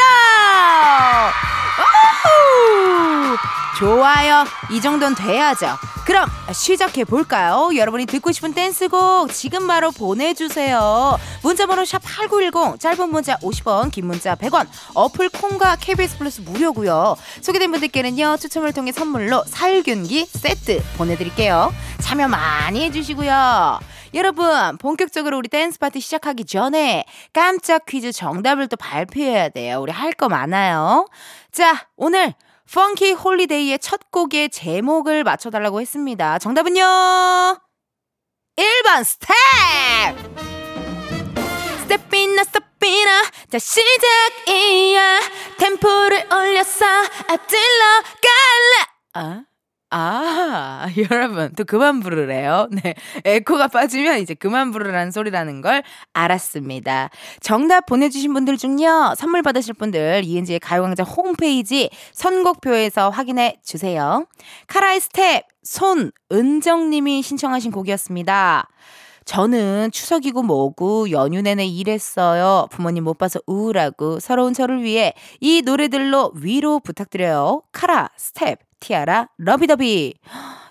오우! 2.29 3.37
좋아요. 3.79 4.45
이 4.69 4.79
정도는 4.79 5.15
돼야죠. 5.15 5.75
그럼 6.05 6.29
시작해 6.53 7.03
볼까요? 7.03 7.71
여러분이 7.75 8.05
듣고 8.05 8.31
싶은 8.31 8.53
댄스곡 8.53 9.33
지금 9.33 9.65
바로 9.65 9.89
보내주세요. 9.91 11.17
문자번호 11.41 11.83
샵 11.83 12.03
#8910 12.03 12.79
짧은 12.79 13.09
문자 13.09 13.37
50원, 13.37 13.91
긴 13.91 14.05
문자 14.05 14.35
100원. 14.35 14.67
어플 14.93 15.29
콩과 15.29 15.77
KBS 15.77 16.19
플러스 16.19 16.41
무료고요. 16.41 17.15
소개된 17.41 17.71
분들께는요 17.71 18.37
추첨을 18.37 18.71
통해 18.71 18.91
선물로 18.91 19.43
살균기 19.47 20.27
세트 20.27 20.83
보내드릴게요. 20.97 21.73
참여 22.01 22.27
많이 22.27 22.83
해주시고요. 22.83 23.79
여러분 24.13 24.77
본격적으로 24.77 25.37
우리 25.37 25.49
댄스 25.49 25.77
파티 25.77 25.99
시작하기 25.99 26.45
전에 26.45 27.03
깜짝 27.33 27.85
퀴즈 27.85 27.94
정답을 28.11 28.67
또 28.67 28.75
발표해야 28.77 29.49
돼요. 29.49 29.79
우리 29.81 29.91
할 29.91 30.11
거 30.13 30.27
많아요. 30.29 31.07
자 31.51 31.87
오늘 31.95 32.33
Funky 32.73 33.13
Holiday의 33.13 33.79
첫 33.79 34.11
곡의 34.11 34.49
제목을 34.49 35.23
맞춰달라고 35.23 35.81
했습니다. 35.81 36.39
정답은요? 36.39 36.81
1번 38.57 39.03
스텝! 39.03 39.35
스텝이나 41.83 42.43
스텝이나 42.43 43.23
자 43.51 43.59
시작이야 43.59 45.19
템포를 45.59 46.27
올려서 46.33 46.85
앞질러 47.27 48.01
갈래 48.21 48.85
아? 49.13 49.41
아, 49.97 50.87
여러분, 51.09 51.53
또 51.55 51.63
그만 51.63 52.01
부르래요. 52.01 52.67
네. 52.69 52.95
에코가 53.23 53.69
빠지면 53.69 54.19
이제 54.19 54.33
그만 54.33 54.71
부르라는 54.71 55.11
소리라는 55.11 55.61
걸 55.61 55.83
알았습니다. 56.11 57.09
정답 57.39 57.85
보내주신 57.85 58.33
분들 58.33 58.57
중에요, 58.57 59.13
선물 59.15 59.41
받으실 59.41 59.73
분들, 59.73 60.23
이은지의 60.25 60.59
가요광장 60.59 61.05
홈페이지 61.05 61.89
선곡표에서 62.11 63.09
확인해 63.09 63.61
주세요. 63.63 64.27
카라의 64.67 64.99
스텝, 64.99 65.45
손은정님이 65.63 67.21
신청하신 67.21 67.71
곡이었습니다. 67.71 68.67
저는 69.23 69.91
추석이고 69.91 70.43
뭐고 70.43 71.09
연휴 71.11 71.41
내내 71.41 71.65
일했어요. 71.65 72.67
부모님 72.69 73.05
못 73.05 73.17
봐서 73.17 73.39
우울하고 73.47 74.19
서러운 74.19 74.53
저를 74.53 74.83
위해 74.83 75.13
이 75.39 75.61
노래들로 75.63 76.33
위로 76.35 76.81
부탁드려요. 76.81 77.63
카라, 77.71 78.09
스텝, 78.17 78.59
티아라, 78.85 79.29
Lovey-Dovey. 79.37 80.13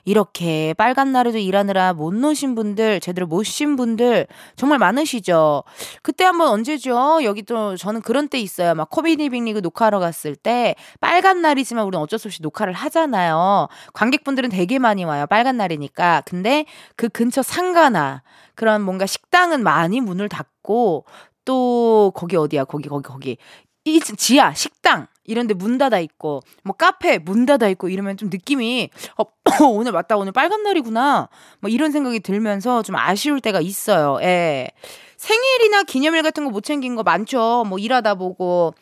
이렇게 0.04 0.72
빨간 0.74 1.10
날에도 1.12 1.38
일하느라 1.38 1.94
못 1.94 2.14
노신 2.14 2.54
분들, 2.54 3.00
제대로 3.00 3.26
못 3.26 3.42
쉰 3.44 3.74
분들 3.74 4.26
정말 4.54 4.78
많으시죠. 4.78 5.64
그때 6.02 6.24
한번 6.24 6.48
언제죠? 6.48 7.24
여기 7.24 7.42
또 7.42 7.76
저는 7.76 8.02
그런 8.02 8.28
때 8.28 8.38
있어요. 8.38 8.74
막 8.76 8.88
코미디 8.90 9.30
빅리그 9.30 9.60
녹화하러 9.60 9.98
갔을 9.98 10.36
때 10.36 10.76
빨간 11.00 11.40
날이지만 11.42 11.86
우리는 11.86 12.00
어쩔 12.00 12.18
수 12.20 12.28
없이 12.28 12.40
녹화를 12.42 12.72
하잖아요. 12.74 13.66
관객분들은 13.94 14.50
되게 14.50 14.78
많이 14.78 15.04
와요. 15.04 15.26
빨간 15.26 15.56
날이니까. 15.56 16.22
근데 16.26 16.66
그 16.96 17.08
근처 17.08 17.42
상가나 17.42 18.22
그런 18.54 18.82
뭔가 18.82 19.06
식당은 19.06 19.64
많이 19.64 20.00
문을 20.00 20.28
닫고 20.28 21.06
또 21.44 22.12
거기 22.14 22.36
어디야? 22.36 22.64
거기 22.64 22.88
거기 22.88 23.08
거기 23.08 23.36
이 23.84 24.00
지하 24.00 24.54
식당 24.54 25.08
이런 25.24 25.46
데 25.46 25.54
문 25.54 25.78
닫아 25.78 25.98
있고 26.00 26.40
뭐 26.62 26.74
카페 26.76 27.18
문 27.18 27.46
닫아 27.46 27.68
있고 27.68 27.88
이러면 27.88 28.16
좀 28.16 28.28
느낌이 28.30 28.90
어 29.18 29.24
오늘 29.72 29.92
맞다 29.92 30.16
오늘 30.16 30.32
빨간 30.32 30.62
날이구나 30.62 31.28
뭐 31.60 31.70
이런 31.70 31.90
생각이 31.92 32.20
들면서 32.20 32.82
좀 32.82 32.96
아쉬울 32.96 33.40
때가 33.40 33.60
있어요. 33.60 34.18
예. 34.22 34.68
생일이나 35.16 35.84
기념일 35.84 36.22
같은 36.22 36.44
거 36.44 36.50
못 36.50 36.62
챙긴 36.62 36.94
거 36.96 37.02
많죠. 37.02 37.64
뭐 37.66 37.78
일하다 37.78 38.14
보고 38.16 38.74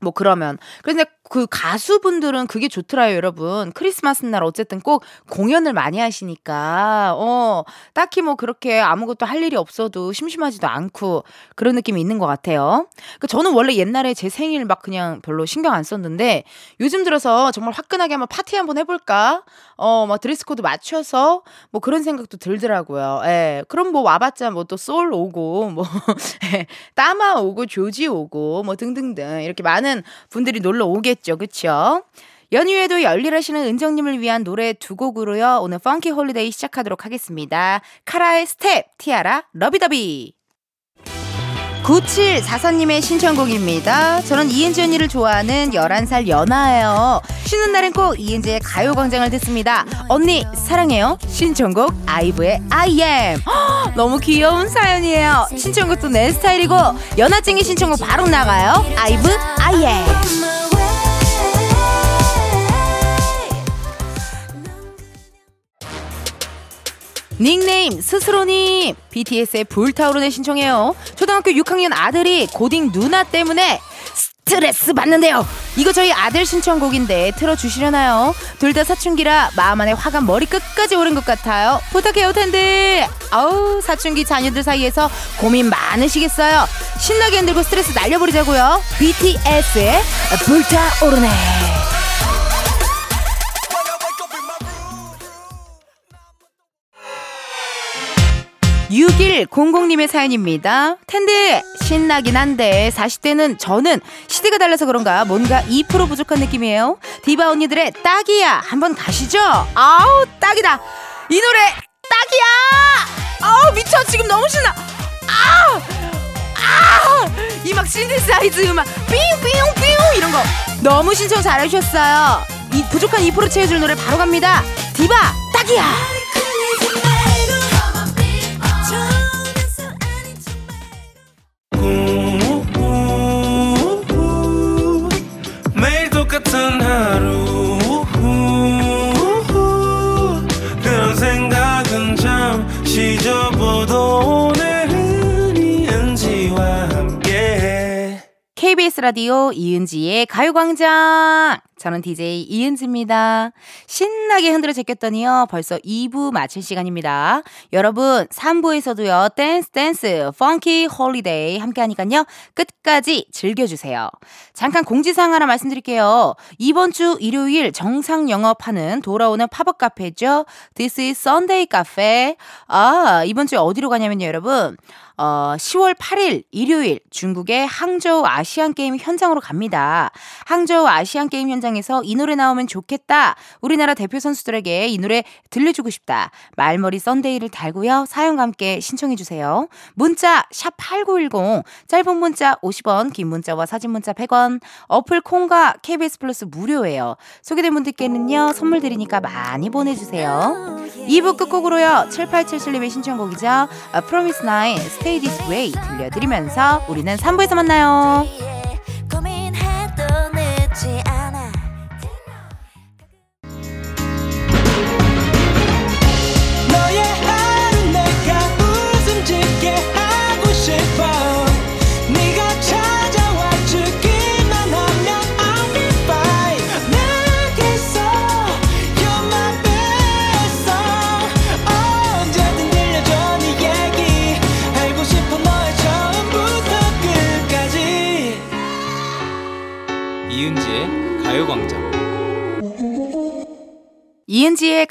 뭐 0.00 0.12
그러면 0.12 0.58
그런데 0.82 1.04
그 1.30 1.46
가수분들은 1.50 2.46
그게 2.46 2.68
좋더라고요, 2.68 3.14
여러분. 3.14 3.70
크리스마스 3.72 4.24
날 4.24 4.42
어쨌든 4.44 4.80
꼭 4.80 5.04
공연을 5.30 5.74
많이 5.74 5.98
하시니까, 5.98 7.14
어, 7.18 7.64
딱히 7.92 8.22
뭐 8.22 8.34
그렇게 8.34 8.80
아무것도 8.80 9.26
할 9.26 9.42
일이 9.42 9.54
없어도 9.56 10.12
심심하지도 10.14 10.66
않고 10.66 11.24
그런 11.54 11.74
느낌이 11.74 12.00
있는 12.00 12.18
것 12.18 12.26
같아요. 12.26 12.86
그 13.20 13.26
저는 13.26 13.52
원래 13.52 13.74
옛날에 13.74 14.14
제 14.14 14.28
생일 14.30 14.64
막 14.64 14.80
그냥 14.80 15.20
별로 15.20 15.44
신경 15.44 15.74
안 15.74 15.82
썼는데 15.82 16.44
요즘 16.80 17.04
들어서 17.04 17.50
정말 17.52 17.74
화끈하게 17.74 18.14
한번 18.14 18.28
파티 18.28 18.56
한번 18.56 18.78
해볼까? 18.78 19.42
어, 19.76 20.06
막 20.06 20.20
dress 20.20 20.44
code 20.44 20.62
맞춰서 20.62 21.42
뭐 21.70 21.80
그런 21.80 22.02
생각도 22.02 22.36
들더라고요. 22.36 23.20
예. 23.24 23.64
그럼 23.68 23.92
뭐 23.92 24.02
와봤자 24.02 24.50
뭐 24.50 24.64
또 24.64 24.76
쏠 24.76 25.12
오고, 25.12 25.70
뭐, 25.70 25.84
예, 26.54 26.66
따마 26.94 27.34
오고, 27.34 27.66
조지 27.66 28.06
오고, 28.06 28.62
뭐 28.64 28.76
등등등 28.76 29.42
이렇게 29.42 29.62
많은 29.62 29.87
분들이 30.30 30.60
놀러 30.60 30.86
오겠 30.86 31.18
있겠죠. 31.18 31.36
그쵸? 31.36 32.02
연휴에도 32.52 33.02
열일하시는 33.02 33.60
은정님을 33.66 34.20
위한 34.20 34.42
노래 34.42 34.72
두 34.72 34.96
곡으로요. 34.96 35.60
오늘 35.62 35.78
Funky 35.78 36.10
Holiday 36.10 36.50
시작하도록 36.50 37.04
하겠습니다. 37.04 37.82
카라의 38.06 38.46
스텝, 38.46 38.86
티아라, 38.96 39.44
Lovey-Dovey. 39.52 40.37
9744님의 41.84 43.02
신청곡입니다. 43.02 44.22
저는 44.22 44.50
이은지 44.50 44.82
언니를 44.82 45.08
좋아하는 45.08 45.70
11살 45.70 46.28
연하예요. 46.28 47.20
쉬는 47.44 47.72
날엔 47.72 47.92
꼭 47.92 48.20
이은지의 48.20 48.60
가요광장을 48.60 49.30
듣습니다. 49.30 49.84
언니, 50.08 50.44
사랑해요. 50.54 51.18
신청곡 51.28 51.94
아이브의 52.06 52.60
I 52.70 53.00
am. 53.00 53.40
허, 53.46 53.90
너무 53.96 54.18
귀여운 54.18 54.68
사연이에요. 54.68 55.48
신청곡도 55.56 56.10
내 56.10 56.30
스타일이고, 56.32 56.76
연하증이 57.16 57.62
신청곡 57.62 58.00
바로 58.00 58.26
나가요. 58.26 58.84
아이브 58.98 59.28
I 59.58 59.74
am. 59.76 60.77
닉네임 67.40 68.00
스스로님. 68.00 68.94
BTS의 69.10 69.64
불타오르네 69.64 70.30
신청해요. 70.30 70.94
초등학교 71.16 71.50
6학년 71.52 71.90
아들이 71.94 72.46
고딩 72.46 72.92
누나 72.92 73.22
때문에 73.24 73.80
스트레스 74.14 74.94
받는데요. 74.94 75.46
이거 75.76 75.92
저희 75.92 76.10
아들 76.12 76.46
신청곡인데 76.46 77.32
틀어주시려나요? 77.36 78.34
둘 78.58 78.72
다 78.72 78.82
사춘기라 78.82 79.50
마음 79.56 79.80
안에 79.80 79.92
화가 79.92 80.22
머리 80.22 80.46
끝까지 80.46 80.94
오른 80.96 81.14
것 81.14 81.24
같아요. 81.24 81.80
부탁해요 81.90 82.32
텐데 82.32 83.08
아우 83.30 83.80
사춘기 83.82 84.24
자녀들 84.24 84.62
사이에서 84.62 85.10
고민 85.38 85.68
많으시겠어요. 85.68 86.66
신나게 86.98 87.38
흔들고 87.38 87.62
스트레스 87.62 87.92
날려버리자고요. 87.92 88.82
BTS의 88.98 90.00
불타오르네 90.44 91.28
6100님의 98.90 100.08
사연입니다. 100.08 100.96
텐데 101.06 101.62
신나긴 101.82 102.36
한데 102.36 102.90
40대는 102.94 103.58
저는 103.58 104.00
시대가 104.28 104.58
달라서 104.58 104.86
그런가 104.86 105.24
뭔가 105.24 105.62
2% 105.62 106.08
부족한 106.08 106.38
느낌이에요. 106.40 106.98
디바 107.24 107.50
언니들의 107.50 107.92
딱이야 108.02 108.62
한번 108.64 108.94
가시죠. 108.94 109.38
아우 109.74 110.24
딱이다. 110.40 110.80
이 111.30 111.40
노래 111.40 111.58
딱이야. 112.08 112.44
아우 113.42 113.72
미쳐 113.74 114.02
지금 114.04 114.26
너무 114.26 114.48
신나. 114.48 114.70
아! 114.70 115.80
아! 116.56 117.28
이 117.64 117.72
막 117.74 117.86
신디사이즈 117.86 118.62
음악 118.70 118.86
삥삥삥 119.06 120.16
이런 120.16 120.32
거 120.32 120.38
너무 120.80 121.14
신청 121.14 121.42
잘해주셨어요. 121.42 122.42
이 122.72 122.84
부족한 122.90 123.20
2% 123.20 123.50
채워줄 123.50 123.80
노래 123.80 123.94
바로 123.94 124.16
갑니다. 124.18 124.62
디바 124.94 125.14
딱이야. 125.54 125.84
같 136.50 137.47
라디오 149.00 149.52
이은지의 149.52 150.26
가요광장 150.26 151.60
저는 151.78 152.02
DJ 152.02 152.42
이은지입니다. 152.42 153.52
신나게 153.86 154.50
흔들어 154.50 154.72
제꼈더니요. 154.72 155.46
벌써 155.48 155.78
2부 155.78 156.32
마칠 156.32 156.62
시간입니다. 156.62 157.42
여러분, 157.72 158.26
3부에서도요. 158.26 159.34
댄스 159.36 159.70
댄스 159.70 160.30
Funky 160.36 160.86
Holiday 160.86 161.58
함께 161.58 161.80
하니까요. 161.80 162.24
끝까지 162.54 163.26
즐겨주세요. 163.32 164.10
잠깐 164.52 164.84
공지사항 164.84 165.32
하나 165.32 165.46
말씀드릴게요. 165.46 166.34
이번 166.58 166.92
주 166.92 167.16
일요일 167.20 167.72
정상 167.72 168.28
영업하는 168.28 169.00
돌아오는 169.00 169.46
팝업 169.48 169.78
카페죠. 169.78 170.46
This 170.74 171.00
is 171.00 171.20
Sunday 171.20 171.66
Cafe. 171.70 172.34
아, 172.66 173.22
이번 173.24 173.46
주에 173.46 173.58
어디로 173.58 173.88
가냐면요, 173.88 174.26
여러분. 174.26 174.76
어, 175.18 175.54
10월 175.58 175.96
8일 175.96 176.44
일요일 176.52 177.00
중국의 177.10 177.66
항저우 177.66 178.24
아시안 178.24 178.72
게임 178.72 178.96
현장으로 178.96 179.40
갑니다. 179.40 180.10
항저우 180.46 180.86
아시안 180.86 181.28
게임 181.28 181.50
현장에서 181.50 182.02
이 182.04 182.14
노래 182.14 182.36
나오면 182.36 182.68
좋겠다. 182.68 183.34
우리나라 183.60 183.94
대표 183.94 184.20
선수들에게 184.20 184.86
이 184.86 184.98
노래 184.98 185.24
들려주고 185.50 185.90
싶다. 185.90 186.30
말머리 186.56 187.00
Sunday를 187.00 187.48
달고요. 187.48 188.04
사연과 188.06 188.42
함께 188.42 188.78
신청해 188.78 189.16
주세요. 189.16 189.68
문자 189.94 190.46
샵 190.52 190.74
8910 190.76 191.64
짧은 191.88 192.16
문자 192.16 192.54
50원, 192.56 193.12
긴 193.12 193.26
문자와 193.26 193.66
사진 193.66 193.90
문자 193.90 194.12
100원. 194.12 194.60
어플 194.86 195.22
콩과 195.22 195.74
KBS 195.82 196.20
플러스 196.20 196.44
무료예요. 196.44 197.16
소개된 197.42 197.74
분들께는요. 197.74 198.52
선물 198.52 198.80
드리니까 198.80 199.20
많이 199.20 199.68
보내 199.68 199.96
주세요. 199.96 200.78
2부 201.08 201.36
끝곡으로요. 201.36 202.06
7877님의 202.10 202.90
신청곡이죠. 202.90 203.68
Promise 204.08 204.42
Nine 204.42 204.78
Stay 205.08 205.20
This 205.20 205.42
Way 205.48 205.72
들려드리면서 205.72 206.84
우리는 206.86 207.16
3부에서 207.16 207.54
만나요. 207.54 208.26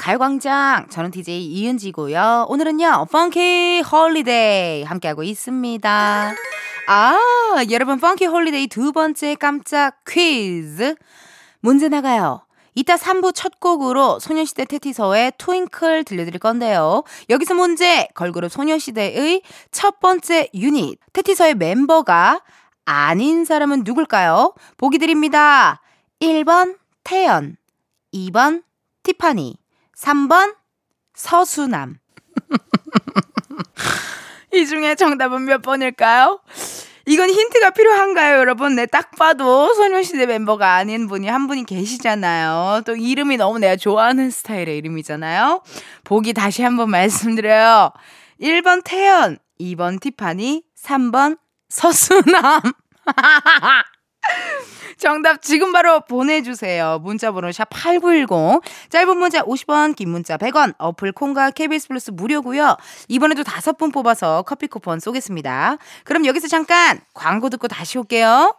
가요광장. 0.08 0.88
저는 0.90 1.12
DJ 1.12 1.46
이은지고요. 1.48 2.46
오늘은요, 2.48 3.08
Funky 3.12 3.82
Holiday 3.82 4.84
함께하고 4.84 5.22
있습니다. 5.24 6.34
아, 6.88 7.18
여러분, 7.70 8.00
Funky 8.00 8.26
Holiday 8.26 8.68
두 8.68 8.94
번째 8.94 9.36
깜짝 9.36 10.06
퀴즈. 10.08 10.96
문제 11.60 11.90
나가요. 11.90 12.40
이따 12.74 12.96
3부 12.96 13.34
첫 13.36 13.60
곡으로 13.60 14.20
소녀시대 14.20 14.64
태티서의 14.64 15.34
Twinkle 15.38 16.06
들려드릴 16.06 16.40
건데요. 16.40 17.04
여기서 17.30 17.56
문제, 17.56 18.08
걸그룹 18.14 18.50
소녀시대의 18.50 19.42
첫 19.72 20.00
번째 20.00 20.48
유닛, 20.54 21.00
태티서의 21.12 21.56
멤버가 21.56 22.40
아닌 22.86 23.44
사람은 23.44 23.82
누굴까요? 23.84 24.54
보기 24.78 25.00
드립니다. 25.00 25.82
1번 26.22 26.78
태연, 27.04 27.58
2번 28.14 28.64
티파니, 29.04 29.58
3번 29.98 30.56
서수남. 31.14 31.98
이 34.54 34.66
중에 34.66 34.96
정답은 34.96 35.46
몇 35.46 35.62
번일까요? 35.62 36.40
이건 37.06 37.30
힌트가 37.30 37.72
필요한가요, 37.72 38.38
여러분? 38.38 38.76
네, 38.76 38.86
딱 38.86 39.12
봐도 39.12 39.74
소녀시대 39.74 40.26
멤버가 40.26 40.76
아닌 40.76 41.08
분이 41.08 41.28
한 41.28 41.48
분이 41.48 41.66
계시잖아요. 41.66 42.82
또 42.86 42.96
이름이 42.96 43.38
너무 43.38 43.60
내가 43.60 43.78
좋아하는 43.78 44.30
스타일의 44.30 44.78
이름이잖아요. 44.78 45.64
보기 46.04 46.34
다시 46.34 46.64
한번 46.64 46.90
말씀드려요. 46.92 47.92
1번 48.42 48.84
태연, 48.84 49.38
2번 49.60 50.02
티파니, 50.02 50.64
3번 50.84 51.38
서수남. 51.70 52.62
정답 54.98 55.42
지금 55.42 55.72
바로 55.72 56.02
보내주세요. 56.02 57.00
문자번호 57.02 57.52
샵 57.52 57.70
8910. 57.70 58.62
짧은 58.90 59.18
문자 59.18 59.44
50원, 59.44 59.96
긴 59.96 60.10
문자 60.10 60.38
100원. 60.38 60.74
어플 60.78 61.12
콩과 61.12 61.52
KBS 61.52 61.88
플러스 61.88 62.12
무료고요. 62.12 62.78
이번에도 63.08 63.44
다섯 63.44 63.78
분 63.78 63.92
뽑아서 63.92 64.44
커피 64.44 64.68
쿠폰 64.68 65.00
쏘겠습니다. 65.00 65.78
그럼 66.04 66.26
여기서 66.26 66.48
잠깐 66.48 67.00
광고 67.14 67.50
듣고 67.50 67.68
다시 67.68 67.98
올게요. 67.98 68.56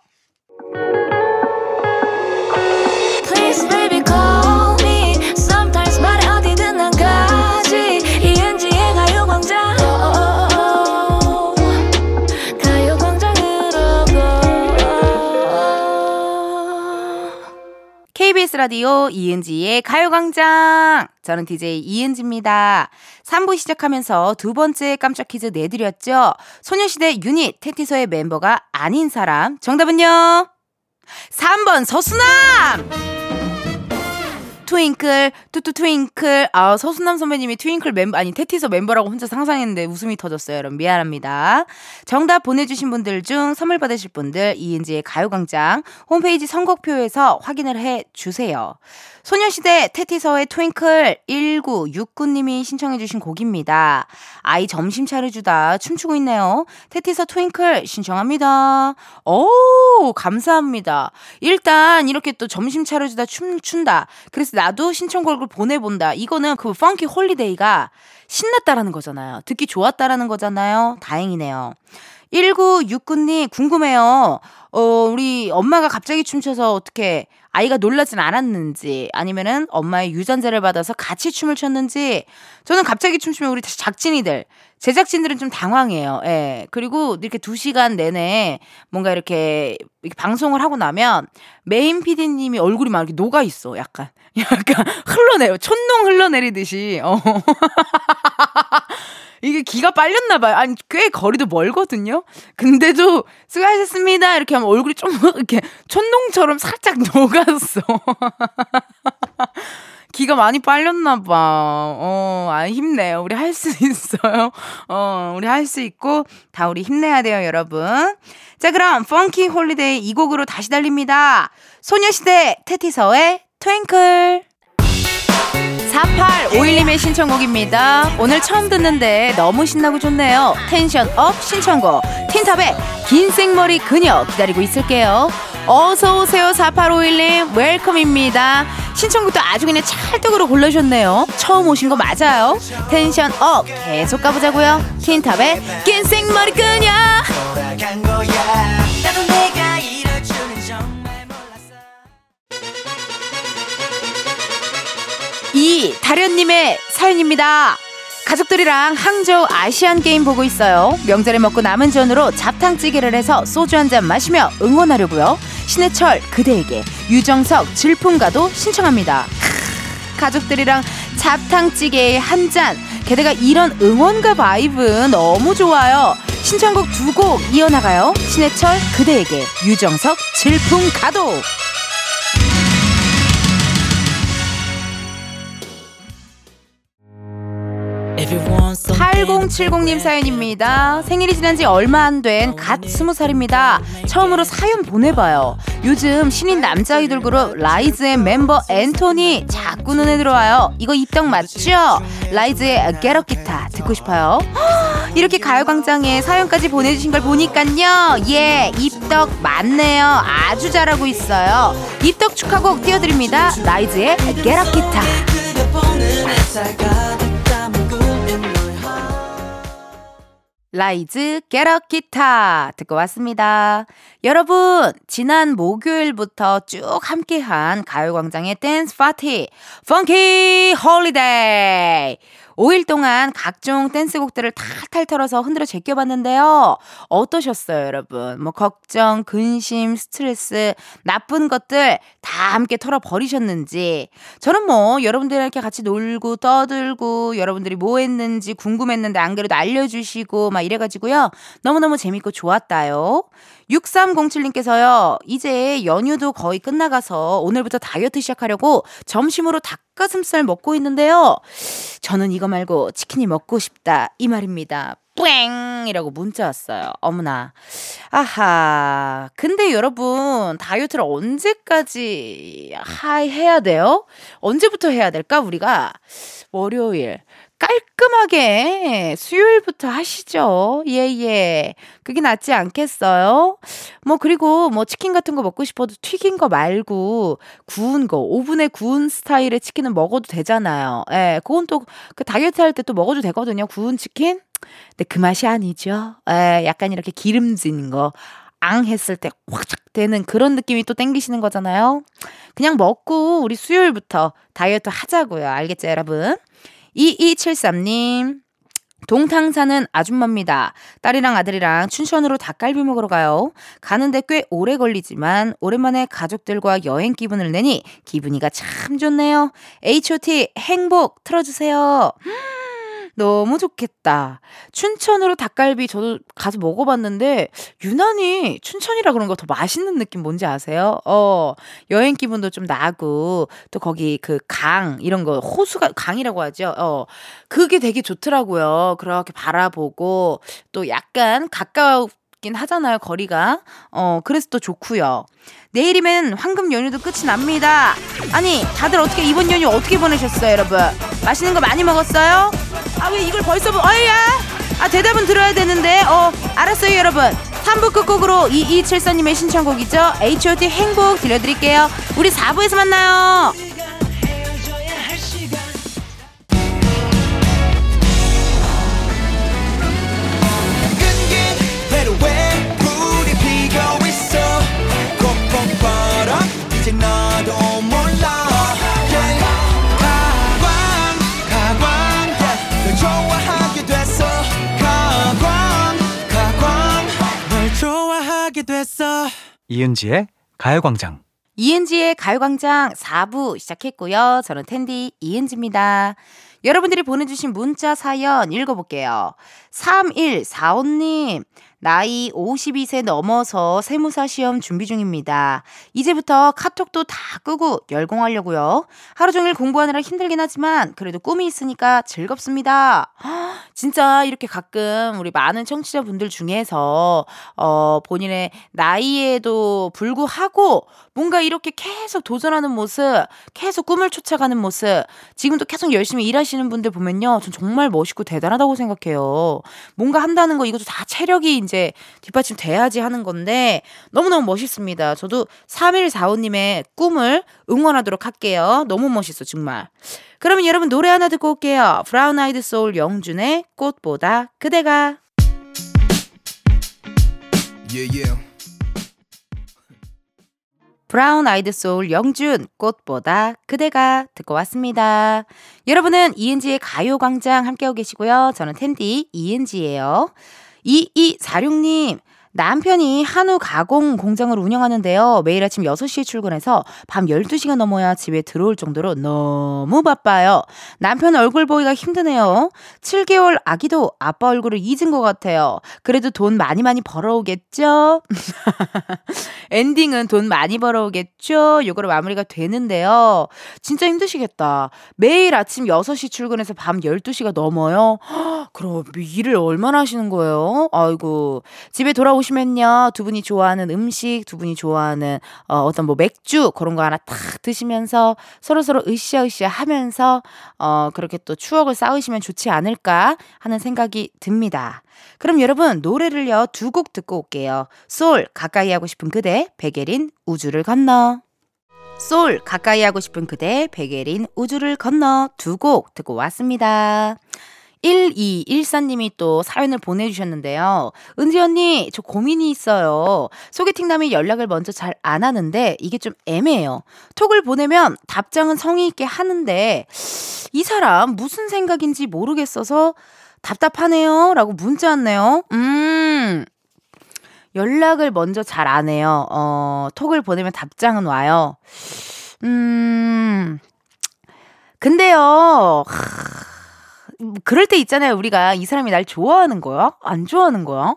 Please 3.29 3.69
baby 3.69 4.03
라디오 18.59 19.09
이은지의 19.09 19.83
가요광장. 19.83 21.07
저는 21.23 21.45
DJ 21.45 21.79
이은지입니다. 21.79 22.91
3부 23.23 23.57
시작하면서 23.57 24.35
두 24.37 24.53
번째 24.53 24.97
깜짝 24.97 25.29
퀴즈 25.29 25.53
내드렸죠. 25.55 26.35
소녀시대 26.63 27.21
유닛 27.25 27.61
테티서의 27.61 28.09
멤버가 28.09 28.65
아닌 28.73 29.11
사람. 29.11 29.61
정답은요? 29.61 30.49
3번 31.31 31.85
서수남! 31.85 33.18
트윙클, 34.69 35.33
뚜뚜 35.51 35.73
트윙클. 35.73 36.51
아, 36.53 36.77
서수남 36.77 37.17
선배님이 37.17 37.57
트윙클 37.57 37.93
멤버, 37.93 38.19
아니, 38.19 38.33
테티서 38.33 38.69
멤버라고 38.69 39.09
혼자 39.09 39.27
상상했는데 39.27 39.87
웃음이 39.87 40.19
터졌어요. 40.19 40.59
여러분, 40.59 40.77
미안합니다. 40.77 41.65
정답 42.05 42.43
보내주신 42.43 42.91
분들 42.91 43.23
중 43.23 43.55
선물 43.55 43.79
받으실 43.79 44.11
분들, 44.11 44.57
이은지의 44.59 45.05
가요광장 45.05 45.85
홈페이지 46.11 46.47
선곡표에서 46.47 47.41
확인을 47.43 47.79
해 47.79 48.05
주세요. 48.13 48.75
소녀시대 49.29 49.91
태티서의 49.93 50.47
Twinkle 50.47 51.19
1969님이 51.29 52.65
신청해주신 52.65 53.21
곡입니다. 53.21 54.07
아이 54.41 54.67
점심 54.67 55.05
차려주다 55.05 55.77
춤추고 55.77 56.17
있네요. 56.17 56.65
태티서 56.89 57.27
Twinkle 57.27 57.87
신청합니다. 57.87 58.95
오, 59.27 60.15
감사합니다. 60.15 61.11
일단 61.43 62.09
이렇게 62.09 62.33
또 62.33 62.49
점심 62.49 62.87
차려주다 62.87 63.27
춤춘다. 63.27 64.07
그래서 64.33 64.57
나도 64.57 64.95
신청곡을 64.95 65.47
보내본다. 65.49 66.15
이거는 66.15 66.57
그 66.57 66.73
Funky 66.73 67.05
Holiday가 67.05 67.91
신났다라는 68.29 68.93
거잖아요. 68.93 69.43
듣기 69.45 69.67
좋았다라는 69.67 70.29
거잖아요. 70.29 70.97
다행이네요. 71.01 71.75
1969님 72.33 73.51
궁금해요. 73.51 74.41
어, 74.71 74.81
우리 74.81 75.51
엄마가 75.51 75.89
갑자기 75.89 76.25
춤춰서 76.25 76.73
어떻게 76.75 77.27
아이가 77.51 77.77
놀라진 77.79 78.19
않았는지 78.19 79.09
아니면은 79.13 79.67
엄마의 79.71 80.13
유전자를 80.13 80.61
받아서 80.61 80.93
같이 80.93 81.33
춤을 81.33 81.57
췄는지 81.57 82.25
저는 82.65 82.85
갑자기 82.85 83.19
춤추면 83.19 83.51
우리 83.53 83.63
작진이들 83.63 84.45
제작진들은 84.79 85.39
좀 85.39 85.51
당황해요. 85.51 86.21
예. 86.25 86.67
그리고 86.71 87.17
이렇게 87.21 87.39
두 87.39 87.57
시간 87.57 87.97
내내 87.97 88.61
뭔가 88.91 89.11
이렇게, 89.11 89.77
이렇게 90.03 90.15
방송을 90.15 90.63
하고 90.63 90.77
나면 90.77 91.27
메인 91.65 92.01
PD님이 92.03 92.59
얼굴이 92.59 92.91
막 92.91 93.01
이렇게 93.01 93.15
녹아 93.15 93.43
있어. 93.43 93.77
약간. 93.77 94.11
약간 94.39 94.87
흘러내요. 95.07 95.59
촌농 95.59 96.07
흘러내리듯이. 96.07 97.01
어. 97.03 97.21
이게 99.43 99.63
기가 99.63 99.91
빨렸나 99.91 100.39
봐요. 100.39 100.57
아니 100.57 100.75
꽤 100.89 101.09
거리도 101.09 101.47
멀거든요. 101.47 102.25
근데도 102.57 103.25
수고하셨습니다. 103.47 104.37
이렇게 104.37 104.55
하면 104.59 104.69
얼굴이 104.69 104.95
좀 104.95 105.11
이렇게 105.37 105.61
촛농처럼 105.89 106.59
살짝 106.59 106.97
녹았어. 107.15 107.81
기가 110.13 110.35
많이 110.35 110.59
빨렸나 110.59 111.23
봐. 111.23 111.35
어, 111.97 112.49
아 112.51 112.67
힘내요. 112.69 113.23
우리 113.23 113.35
할 113.37 113.53
수 113.55 113.69
있어요. 113.85 114.51
어, 114.89 115.35
우리 115.37 115.47
할 115.47 115.67
수 115.67 115.81
있고 115.81 116.25
다 116.51 116.69
우리 116.69 116.83
힘내야 116.83 117.23
돼요, 117.23 117.45
여러분. 117.45 117.87
자, 118.59 118.71
그럼 118.73 119.05
Funky 119.05 119.47
Holiday 119.49 119.99
이 119.99 120.15
곡으로 120.15 120.45
다시 120.45 120.71
달립니다. 120.71 121.51
소녀시대 121.83 122.57
태티서의 122.67 123.43
Twinkle. 123.61 124.48
4851님의 125.99 126.99
신청곡입니다. 126.99 128.17
오늘 128.19 128.41
처음 128.41 128.69
듣는데 128.69 129.35
너무 129.37 129.67
신나고 129.67 129.99
좋네요. 129.99 130.55
tension 130.69 131.11
up 131.17 131.35
신청곡. 131.43 132.03
틴탑의 132.31 132.77
긴 133.09 133.31
생머리 133.31 133.79
그녀 133.79 134.25
기다리고 134.27 134.61
있을게요. 134.61 135.29
어서오세요 135.67 136.53
4851님 136.53 137.55
welcome입니다. 137.57 138.67
신청곡도 138.95 139.41
아주 139.41 139.67
그냥 139.67 139.83
찰떡으로 139.85 140.47
골라주셨네요. 140.47 141.27
처음 141.37 141.67
오신 141.69 141.89
거 141.89 141.97
맞아요. 141.97 142.59
tension 142.91 143.33
up 143.41 143.67
계속 143.85 144.23
가보자고요. 144.23 144.85
틴탑의 145.03 145.63
긴 145.85 146.05
생머리 146.05 146.53
그녀. 146.53 146.91
이 155.69 155.93
다련님의 156.01 156.79
사연입니다. 156.89 157.77
가족들이랑 158.25 158.95
항저우 158.95 159.47
아시안 159.51 160.01
게임 160.01 160.25
보고 160.25 160.43
있어요. 160.43 160.99
명절에 161.07 161.39
먹고 161.39 161.61
남은 161.61 161.91
전으로 161.91 162.31
잡탕찌개를 162.31 163.15
해서 163.15 163.45
소주 163.45 163.77
한 163.77 163.91
잔 163.91 164.07
마시며 164.07 164.51
응원하려고요. 164.63 165.39
신해철 165.67 166.23
그대에게 166.31 166.83
유정석 167.11 167.75
질풍가도 167.75 168.49
신청합니다. 168.55 169.27
크, 169.43 170.21
가족들이랑 170.21 170.83
잡탕찌개에 171.19 172.17
한 172.17 172.51
잔. 172.51 172.75
게다가 173.05 173.33
이런 173.33 173.77
응원가 173.83 174.33
vibe 174.35 175.09
너무 175.11 175.55
좋아요. 175.55 176.17
신청곡 176.45 176.87
두 176.93 177.13
곡 177.13 177.43
이어나가요. 177.55 178.15
신해철 178.31 178.75
그대에게 178.97 179.43
유정석 179.67 180.17
질풍가도. 180.35 181.43
8070님 188.95 190.01
사연입니다. 190.01 191.03
생일이 191.03 191.35
지난 191.35 191.57
지 191.57 191.65
얼마 191.65 192.05
안 192.05 192.21
된 192.23 192.57
갓 192.57 192.81
스무 192.89 193.15
살입니다. 193.15 193.81
처음으로 194.07 194.43
사연 194.45 194.83
보내봐요. 194.83 195.57
요즘 195.85 196.29
신인 196.31 196.61
남자 196.61 196.97
아이돌 196.97 197.21
그룹 197.21 197.55
라이즈의 197.57 198.17
멤버 198.17 198.61
앤톤이 198.69 199.47
자꾸 199.49 199.95
눈에 199.95 200.17
들어와요. 200.17 200.75
이거 200.79 200.95
입덕 200.95 201.27
맞죠? 201.27 201.71
라이즈의 202.33 202.99
Get 203.01 203.27
A 203.27 203.33
Guitar 203.33 203.69
듣고 203.73 203.95
싶어요. 203.95 204.41
헉, 204.55 205.11
이렇게 205.17 205.39
가요광장에 205.39 206.21
사연까지 206.23 206.69
보내주신 206.71 207.13
걸 207.13 207.21
보니깐요. 207.23 208.25
예, 208.31 208.73
입덕 208.79 209.31
맞네요. 209.43 210.05
아주 210.51 210.71
잘하고 210.73 211.07
있어요. 211.07 211.75
입덕 212.03 212.35
축하곡 212.35 212.83
띄워드립니다. 212.83 213.53
라이즈의 213.65 214.17
Get 214.43 214.73
A 214.73 214.76
Guitar. 214.76 215.01
라이즈 220.71 221.41
Get 221.49 221.89
A 221.89 222.01
Guitar 222.01 222.73
듣고 222.77 222.95
왔습니다. 222.97 223.87
여러분, 224.23 224.93
지난 225.07 225.57
목요일부터 225.57 226.61
쭉 226.67 226.99
함께한 227.03 227.85
가요광장의 227.85 228.57
댄스 228.57 228.95
파티, 228.95 229.49
Funky 229.89 230.75
Holiday! 230.75 232.19
5일 232.59 232.85
동안 232.89 233.33
각종 233.33 233.89
댄스곡들을 233.91 234.51
탈탈 234.51 235.07
털어서 235.07 235.43
흔들어 235.43 235.65
제껴봤는데요. 235.65 236.77
어떠셨어요, 237.09 237.87
여러분? 237.87 238.43
뭐, 238.43 238.51
걱정, 238.51 239.23
근심, 239.23 239.95
스트레스, 239.95 240.75
나쁜 241.05 241.47
것들 241.47 242.01
다 242.21 242.55
함께 242.55 242.77
털어버리셨는지. 242.77 244.09
저는 244.41 244.67
뭐, 244.67 245.01
여러분들이랑 245.01 245.45
이렇게 245.45 245.61
같이 245.61 245.85
놀고 245.85 246.37
떠들고, 246.37 247.39
여러분들이 247.39 247.77
뭐 247.77 247.99
했는지 247.99 248.55
궁금했는데 248.55 249.21
안 249.21 249.37
그래도 249.37 249.55
알려주시고, 249.55 250.51
막 250.51 250.63
이래가지고요. 250.63 251.31
너무너무 251.63 251.97
재밌고 251.97 252.33
좋았다요. 252.33 253.23
6307님께서요, 253.71 255.19
이제 255.27 255.85
연휴도 255.85 256.33
거의 256.33 256.59
끝나가서 256.59 257.41
오늘부터 257.41 257.79
다이어트 257.79 258.21
시작하려고 258.21 258.85
점심으로 259.07 259.61
닭가슴살 259.61 260.43
먹고 260.45 260.75
있는데요. 260.77 261.37
저는 262.01 262.33
이거 262.33 262.49
말고 262.49 262.93
치킨이 262.93 263.27
먹고 263.27 263.59
싶다. 263.59 264.15
이 264.19 264.29
말입니다. 264.29 264.97
뿌앵! 265.19 265.89
이라고 265.89 266.11
문자 266.11 266.47
왔어요. 266.47 266.93
어머나. 267.01 267.53
아하. 268.11 269.29
근데 269.35 269.73
여러분, 269.73 270.57
다이어트를 270.59 271.05
언제까지 271.05 272.73
하, 272.77 273.17
해야 273.17 273.59
돼요? 273.59 274.07
언제부터 274.39 274.91
해야 274.91 275.11
될까, 275.11 275.41
우리가? 275.41 275.93
월요일. 276.53 277.21
깔끔하게 277.59 279.17
수요일부터 279.19 279.89
하시죠. 279.89 280.85
예, 280.87 280.93
예. 281.21 281.75
그게 282.05 282.21
낫지 282.21 282.53
않겠어요? 282.53 283.59
뭐, 284.07 284.17
그리고 284.17 284.71
뭐 284.71 284.85
치킨 284.85 285.13
같은 285.13 285.35
거 285.35 285.43
먹고 285.43 285.65
싶어도 285.65 285.95
튀긴 286.01 286.39
거 286.39 286.49
말고 286.49 287.39
구운 287.67 288.07
거, 288.07 288.19
오븐에 288.19 288.69
구운 288.69 289.09
스타일의 289.09 289.61
치킨은 289.61 289.95
먹어도 289.95 290.27
되잖아요. 290.29 291.05
예, 291.13 291.41
그건 291.45 291.67
또 291.67 291.81
그 292.15 292.25
다이어트 292.25 292.61
할 292.61 292.73
때 292.73 292.83
또 292.83 292.93
먹어도 292.95 293.21
되거든요. 293.23 293.67
구운 293.67 293.97
치킨? 293.97 294.41
근데 294.91 295.05
그 295.05 295.19
맛이 295.19 295.47
아니죠. 295.47 296.17
예, 296.31 296.65
약간 296.65 296.93
이렇게 296.93 297.11
기름진 297.13 297.91
거. 297.91 298.13
앙 298.61 298.85
했을 298.87 299.17
때 299.17 299.31
확착 299.51 299.79
되는 299.93 300.25
그런 300.25 300.55
느낌이 300.57 300.83
또 300.85 300.95
땡기시는 300.95 301.41
거잖아요. 301.41 302.03
그냥 302.55 302.77
먹고 302.77 303.41
우리 303.43 303.55
수요일부터 303.55 304.33
다이어트 304.53 304.91
하자고요. 304.93 305.47
알겠죠, 305.49 305.89
여러분? 305.89 306.37
2273님. 306.97 308.41
동탕 309.07 309.53
사는 309.53 309.87
아줌마입니다. 309.93 310.75
딸이랑 311.03 311.37
아들이랑 311.37 311.89
춘천으로 311.89 312.37
닭갈비 312.37 312.83
먹으러 312.83 313.07
가요. 313.07 313.53
가는데 313.81 314.23
꽤 314.29 314.45
오래 314.51 314.77
걸리지만 314.77 315.55
오랜만에 315.61 316.07
가족들과 316.11 316.85
여행 316.85 317.13
기분을 317.13 317.53
내니 317.53 317.83
기분이가 318.05 318.51
참 318.51 318.99
좋네요. 318.99 319.53
H.O.T 319.85 320.53
행복 320.59 321.23
틀어주세요. 321.25 322.13
너무 323.19 323.59
좋겠다. 323.59 324.41
춘천으로 324.73 325.35
닭갈비 325.35 325.89
저도 325.89 326.19
가서 326.35 326.59
먹어봤는데 326.59 327.49
유난히 327.85 328.61
춘천이라 328.63 329.13
그런 329.13 329.29
거더 329.29 329.45
맛있는 329.49 329.99
느낌 329.99 330.23
뭔지 330.23 330.47
아세요? 330.47 330.99
어 331.05 331.55
여행 331.91 332.15
기분도 332.15 332.51
좀 332.51 332.65
나고 332.65 333.49
또 333.71 333.79
거기 333.81 334.19
그 334.19 334.39
강 334.49 334.99
이런 335.01 335.25
거 335.25 335.41
호수가 335.41 335.91
강이라고 335.97 336.41
하죠. 336.43 336.75
어 336.79 337.05
그게 337.49 337.79
되게 337.79 338.03
좋더라고요. 338.03 338.97
그렇게 338.99 339.33
바라보고 339.33 340.41
또 340.73 340.89
약간 340.89 341.49
가까 341.51 342.07
우긴 342.39 342.55
하잖아요, 342.55 342.99
거리가. 342.99 343.61
어, 343.91 344.21
그래서 344.23 344.47
또 344.51 344.61
좋고요. 344.61 345.27
내일이면 345.73 346.35
황금 346.35 346.73
연휴도 346.73 346.99
끝이 347.01 347.25
납니다. 347.27 347.95
아니, 348.33 348.65
다들 348.77 349.01
어떻게 349.01 349.25
이번 349.25 349.51
연휴 349.51 349.69
어떻게 349.69 349.99
보내셨어요, 349.99 350.53
여러분? 350.53 350.79
맛있는 351.25 351.53
거 351.53 351.61
많이 351.61 351.83
먹었어요? 351.83 352.51
아, 353.01 353.09
왜 353.11 353.23
이걸 353.23 353.43
벌써 353.43 353.73
보, 353.73 353.79
어이야! 353.79 354.15
아, 354.81 354.89
대답은 354.89 355.27
들어야 355.27 355.53
되는데, 355.53 356.01
어, 356.03 356.33
알았어요, 356.55 356.97
여러분. 356.97 357.25
3부 357.65 357.93
끝곡으로 357.93 358.49
2274님의 358.49 359.35
신청곡이죠. 359.35 360.13
H.O.T 360.21 360.69
행복 360.69 361.21
들려드릴게요. 361.21 361.89
우리 362.17 362.31
4부에서 362.31 362.77
만나요. 362.77 363.53
이제 376.89 376.97
너도 376.97 377.53
몰라 377.83 378.39
Yeah. 379.11 379.45
가광 379.99 380.69
가광 381.51 382.31
널 382.85 382.97
좋아하게 382.97 383.87
됐어 383.87 384.25
가광 384.79 385.99
가광 386.29 387.07
널 387.51 387.75
좋아하게 387.75 388.63
됐어 388.63 389.29
이은지의 389.69 390.29
가요광장. 390.57 391.21
이은지의 391.57 392.15
가요광장 392.15 392.93
4부 392.95 393.59
시작했고요. 393.59 394.41
저는 394.45 394.65
텐디 394.65 395.13
이은지입니다. 395.21 396.15
여러분들이 396.65 397.03
보내주신 397.03 397.53
문자 397.53 397.95
사연 397.95 398.51
읽어볼게요. 398.53 399.35
3145님, 399.73 401.45
나이 401.81 402.33
52세 402.33 403.05
넘어서 403.05 403.81
세무사 403.83 404.27
시험 404.27 404.61
준비 404.61 404.85
중입니다. 404.85 405.63
이제부터 405.95 406.51
카톡도 406.53 407.05
다 407.05 407.17
끄고 407.45 407.79
열공하려고요. 407.91 408.87
하루 409.15 409.31
종일 409.31 409.55
공부하느라 409.55 410.01
힘들긴 410.01 410.41
하지만 410.41 410.93
그래도 410.97 411.21
꿈이 411.21 411.47
있으니까 411.47 412.03
즐겁습니다. 412.03 413.13
헉, 413.23 413.31
진짜 413.75 414.25
이렇게 414.25 414.49
가끔 414.49 415.21
우리 415.21 415.31
많은 415.31 415.65
청취자분들 415.65 416.31
중에서 416.31 417.25
어, 417.57 418.01
본인의 418.05 418.51
나이에도 418.73 419.93
불구하고 419.95 420.89
뭔가 421.15 421.41
이렇게 421.41 421.71
계속 421.75 422.25
도전하는 422.25 422.73
모습, 422.73 423.03
계속 423.55 423.87
꿈을 423.87 424.11
쫓아가는 424.11 424.57
모습, 424.57 425.05
지금도 425.37 425.65
계속 425.65 425.93
열심히 425.93 426.27
일하시는 426.27 426.69
분들 426.69 426.91
보면요. 426.91 427.41
전 427.43 427.53
정말 427.53 427.89
멋있고 427.89 428.25
대단하다고 428.25 428.75
생각해요. 428.75 429.61
뭔가 429.95 430.21
한다는 430.21 430.59
거 430.59 430.67
이것도 430.67 430.85
다 430.85 431.05
체력이 431.05 431.57
이제 431.69 431.93
뒷받침 432.23 432.57
돼야지 432.59 432.99
하는 432.99 433.23
건데 433.23 433.83
너무너무 434.11 434.47
멋있습니다. 434.47 435.15
저도 435.17 435.47
3145님의 435.67 436.85
꿈을 436.95 437.43
응원하도록 437.71 438.25
할게요. 438.25 438.87
너무 438.89 439.11
멋있어, 439.11 439.45
정말. 439.45 439.89
그러면 440.39 440.65
여러분 440.67 440.89
노래 440.89 441.11
하나 441.11 441.29
듣고 441.29 441.51
올게요. 441.51 442.03
브라운 442.07 442.39
아이드 442.39 442.63
소울 442.63 442.97
영준의 442.97 443.65
꽃보다 443.77 444.53
그대가. 444.59 445.19
Yeah 447.91 448.09
yeah 448.13 448.49
브라운 451.09 451.47
아이드 451.47 451.73
소울 451.73 452.11
영준 452.11 452.67
꽃보다 452.77 453.55
그대가 453.67 454.27
듣고 454.35 454.53
왔습니다. 454.55 455.45
여러분은 455.87 456.35
이은지의 456.37 456.79
가요광장 456.81 457.67
함께하고 457.67 457.95
계시고요. 457.95 458.53
저는 458.55 458.75
텐디 458.75 459.27
이은지예요. 459.33 460.29
2246님 460.85 462.21
남편이 462.59 463.23
한우 463.23 463.61
가공 463.61 464.17
공장을 464.17 464.59
운영하는데요. 464.59 465.43
매일 465.45 465.63
아침 465.63 465.85
6시에 465.85 466.27
출근해서 466.27 466.85
밤 467.07 467.27
12시가 467.27 467.77
넘어야 467.77 468.17
집에 468.17 468.43
들어올 468.43 468.75
정도로 468.75 469.15
너무 469.15 470.03
바빠요. 470.03 470.63
남편 470.99 471.37
얼굴 471.37 471.67
보기가 471.67 471.95
힘드네요. 471.95 472.71
7개월 473.01 473.61
아기도 473.65 474.11
아빠 474.19 474.49
얼굴을 474.49 474.79
잊은 474.81 475.13
것 475.13 475.21
같아요. 475.21 475.79
그래도 476.03 476.31
돈 476.31 476.57
많이 476.57 476.83
많이 476.83 477.01
벌어오겠죠? 477.01 478.23
엔딩은 479.71 480.27
돈 480.27 480.49
많이 480.49 480.79
벌어오겠죠? 480.79 481.87
요거로 481.87 482.09
마무리가 482.09 482.43
되는데요. 482.43 483.47
진짜 483.83 484.07
힘드시겠다. 484.07 484.91
매일 485.15 485.55
아침 485.55 485.85
6시 485.85 486.33
출근해서 486.33 486.75
밤 486.75 486.99
12시가 486.99 487.55
넘어요. 487.55 488.19
헉, 488.29 488.71
그럼 488.75 489.05
일을 489.17 489.55
얼마나 489.55 490.01
하시는 490.01 490.29
거예요? 490.29 490.89
아이고. 490.91 491.63
집에 491.93 492.13
돌아오시 492.13 492.48
면요. 492.53 493.11
두 493.15 493.25
분이 493.25 493.43
좋아하는 493.43 493.91
음식, 493.91 494.45
두 494.47 494.57
분이 494.57 494.75
좋아하는 494.75 495.39
어, 495.69 495.81
어떤 495.83 496.07
뭐 496.07 496.15
맥주 496.17 496.71
그런 496.73 496.97
거 496.97 497.03
하나 497.03 497.17
탁 497.17 497.37
드시면서 497.63 498.37
서로서로 498.61 499.03
으쌰으쌰 499.07 499.67
하면서 499.69 500.43
어, 500.79 501.11
그렇게 501.15 501.39
또 501.45 501.55
추억을 501.55 501.95
쌓으시면 501.95 502.41
좋지 502.41 502.71
않을까 502.71 503.37
하는 503.59 503.79
생각이 503.79 504.31
듭니다. 504.41 505.03
그럼 505.39 505.61
여러분 505.61 506.01
노래를요 506.01 506.67
두 506.73 506.91
곡 506.91 507.13
듣고 507.13 507.39
올게요. 507.39 507.87
솔 508.09 508.49
가까이 508.55 508.91
하고 508.93 509.07
싶은 509.07 509.31
그대 509.31 509.69
백예린 509.77 510.31
우주를 510.47 510.83
건너. 510.83 511.41
솔 512.19 512.59
가까이 512.65 513.03
하고 513.03 513.21
싶은 513.21 513.47
그대 513.47 513.87
백예린 513.93 514.47
우주를 514.57 514.97
건너 514.97 515.51
두 515.57 515.77
곡 515.77 516.15
듣고 516.15 516.35
왔습니다. 516.35 517.37
1214님이 518.05 519.33
또 519.37 519.63
사연을 519.63 519.99
보내주셨는데요. 519.99 521.13
은지 521.39 521.59
언니, 521.59 522.11
저 522.13 522.23
고민이 522.23 522.71
있어요. 522.71 523.49
소개팅남이 523.71 524.33
연락을 524.33 524.67
먼저 524.67 524.93
잘 524.93 525.15
안 525.23 525.45
하는데 525.45 525.97
이게 526.01 526.17
좀 526.17 526.33
애매해요. 526.47 527.03
톡을 527.35 527.63
보내면 527.63 528.17
답장은 528.29 528.77
성의 528.77 529.07
있게 529.09 529.25
하는데 529.25 530.07
이 530.73 530.83
사람 530.85 531.37
무슨 531.37 531.69
생각인지 531.69 532.27
모르겠어서 532.27 533.15
답답하네요. 533.63 534.55
라고 534.55 534.73
문자 534.73 535.09
왔네요. 535.11 535.65
음, 535.73 536.65
연락을 537.75 538.31
먼저 538.31 538.63
잘 538.63 538.87
안 538.87 539.09
해요. 539.09 539.47
어, 539.51 540.09
톡을 540.15 540.41
보내면 540.43 540.73
답장은 540.73 541.27
와요. 541.27 541.77
음, 542.65 543.79
근데요, 544.99 546.05
하, 546.07 546.15
그럴 547.65 547.87
때 547.87 547.97
있잖아요. 547.99 548.35
우리가 548.35 548.75
이 548.75 548.85
사람이 548.85 549.11
날 549.11 549.25
좋아하는 549.25 549.81
거야? 549.81 550.13
안 550.23 550.47
좋아하는 550.47 550.85
거야? 550.85 551.15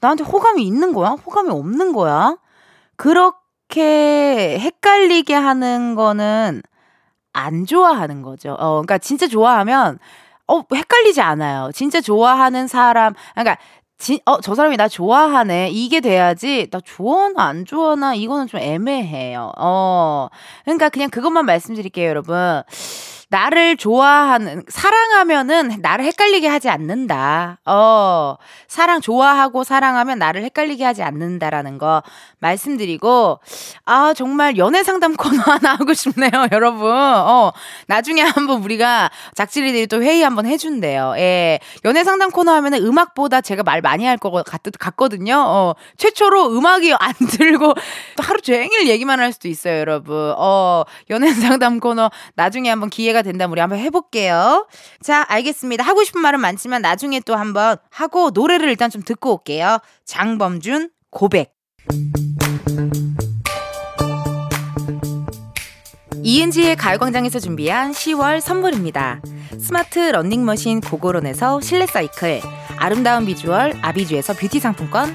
나한테 0.00 0.24
호감이 0.24 0.62
있는 0.66 0.92
거야? 0.92 1.10
호감이 1.10 1.50
없는 1.50 1.92
거야? 1.92 2.36
그렇게 2.96 4.58
헷갈리게 4.58 5.34
하는 5.34 5.94
거는 5.94 6.62
안 7.32 7.66
좋아하는 7.66 8.22
거죠. 8.22 8.52
어, 8.54 8.72
그러니까 8.72 8.98
진짜 8.98 9.28
좋아하면 9.28 9.98
어, 10.48 10.62
헷갈리지 10.74 11.20
않아요. 11.20 11.70
진짜 11.72 12.00
좋아하는 12.00 12.66
사람, 12.66 13.14
그러니까 13.34 13.56
진, 13.98 14.18
어, 14.24 14.40
저 14.40 14.54
사람이 14.54 14.76
나 14.78 14.88
좋아하네. 14.88 15.68
이게 15.70 16.00
돼야지. 16.00 16.68
나 16.70 16.80
좋아하나, 16.80 17.44
안 17.44 17.66
좋아하나, 17.66 18.14
이거는 18.14 18.46
좀 18.46 18.58
애매해요. 18.58 19.52
어. 19.58 20.28
그러니까 20.64 20.88
그냥 20.88 21.10
그것만 21.10 21.44
말씀드릴게요, 21.44 22.08
여러분. 22.08 22.62
나를 23.30 23.76
좋아하는, 23.76 24.64
사랑하면은 24.68 25.78
나를 25.80 26.04
헷갈리게 26.04 26.48
하지 26.48 26.68
않는다. 26.68 27.60
어. 27.64 28.34
사랑, 28.66 29.00
좋아하고 29.00 29.62
사랑하면 29.62 30.18
나를 30.18 30.42
헷갈리게 30.42 30.84
하지 30.84 31.04
않는다라는 31.04 31.78
거 31.78 32.02
말씀드리고, 32.40 33.38
아, 33.84 34.12
정말 34.14 34.58
연애 34.58 34.82
상담 34.82 35.14
코너 35.14 35.40
하나 35.42 35.74
하고 35.78 35.94
싶네요, 35.94 36.30
여러분. 36.50 36.90
어. 36.92 37.52
나중에 37.86 38.20
한번 38.22 38.62
우리가 38.64 39.10
작질이들이 39.36 39.86
또 39.86 40.02
회의 40.02 40.22
한번 40.22 40.46
해 40.46 40.56
준대요. 40.56 41.14
예. 41.16 41.60
연애 41.84 42.02
상담 42.02 42.30
코너 42.30 42.52
하면은 42.52 42.84
음악보다 42.84 43.40
제가 43.42 43.62
말 43.62 43.80
많이 43.80 44.04
할 44.04 44.18
것 44.20 44.32
같거든요. 44.78 45.34
어. 45.46 45.74
최초로 45.96 46.50
음악이 46.58 46.92
안 46.98 47.12
들고 47.30 47.74
또 48.16 48.22
하루 48.22 48.40
종일 48.42 48.88
얘기만 48.88 49.18
할 49.20 49.32
수도 49.32 49.46
있어요, 49.48 49.78
여러분. 49.78 50.34
어. 50.36 50.82
연애 51.10 51.30
상담 51.32 51.78
코너 51.80 52.10
나중에 52.34 52.68
한번 52.68 52.90
기회가 52.90 53.19
된다면 53.22 53.52
우리 53.52 53.60
한번 53.60 53.78
해볼게요. 53.78 54.66
자, 55.02 55.24
알겠습니다. 55.28 55.84
하고 55.84 56.04
싶은 56.04 56.20
말은 56.20 56.40
많지만 56.40 56.82
나중에 56.82 57.20
또 57.20 57.36
한번 57.36 57.76
하고 57.90 58.30
노래를 58.30 58.68
일단 58.68 58.90
좀 58.90 59.02
듣고 59.02 59.32
올게요. 59.32 59.78
장범준 60.04 60.90
고백. 61.10 61.54
이은지의 66.22 66.76
가요광장에서 66.76 67.38
준비한 67.38 67.92
10월 67.92 68.40
선물입니다. 68.40 69.22
스마트 69.58 69.98
러닝머신 69.98 70.80
고고런에서 70.80 71.60
실내 71.60 71.86
사이클, 71.86 72.40
아름다운 72.76 73.26
비주얼 73.26 73.74
아비주에서 73.82 74.34
뷰티 74.34 74.60
상품권, 74.60 75.14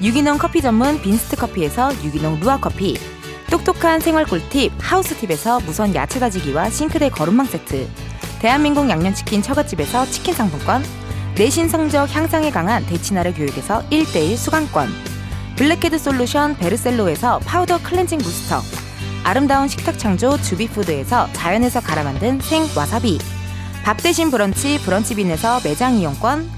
유기농 0.00 0.38
커피 0.38 0.62
전문 0.62 1.00
빈스트 1.02 1.36
커피에서 1.36 1.92
유기농 2.04 2.38
루아 2.40 2.58
커피. 2.58 2.96
똑똑한 3.50 3.98
생활 3.98 4.24
꿀팁 4.24 4.72
하우스팁에서 4.78 5.60
무선 5.60 5.92
야채 5.94 6.20
다지기와 6.20 6.70
싱크대 6.70 7.08
거름망 7.08 7.46
세트. 7.46 7.88
대한민국 8.38 8.88
양념치킨 8.88 9.42
처갓집에서 9.42 10.06
치킨 10.06 10.34
상품권. 10.34 10.84
내신 11.36 11.68
성적 11.68 12.14
향상에 12.14 12.50
강한 12.50 12.86
대치나래 12.86 13.32
교육에서 13.32 13.82
1대1 13.90 14.36
수강권. 14.36 14.88
블랙헤드 15.56 15.98
솔루션 15.98 16.56
베르셀로에서 16.56 17.40
파우더 17.40 17.82
클렌징 17.82 18.18
부스터. 18.18 18.62
아름다운 19.24 19.66
식탁 19.66 19.98
창조 19.98 20.40
주비푸드에서 20.40 21.28
자연에서 21.32 21.80
갈아 21.80 22.04
만든 22.04 22.38
생 22.40 22.62
와사비. 22.76 23.18
밥 23.82 23.96
대신 23.96 24.30
브런치 24.30 24.80
브런치빈에서 24.84 25.60
매장 25.64 25.94
이용권 25.96 26.57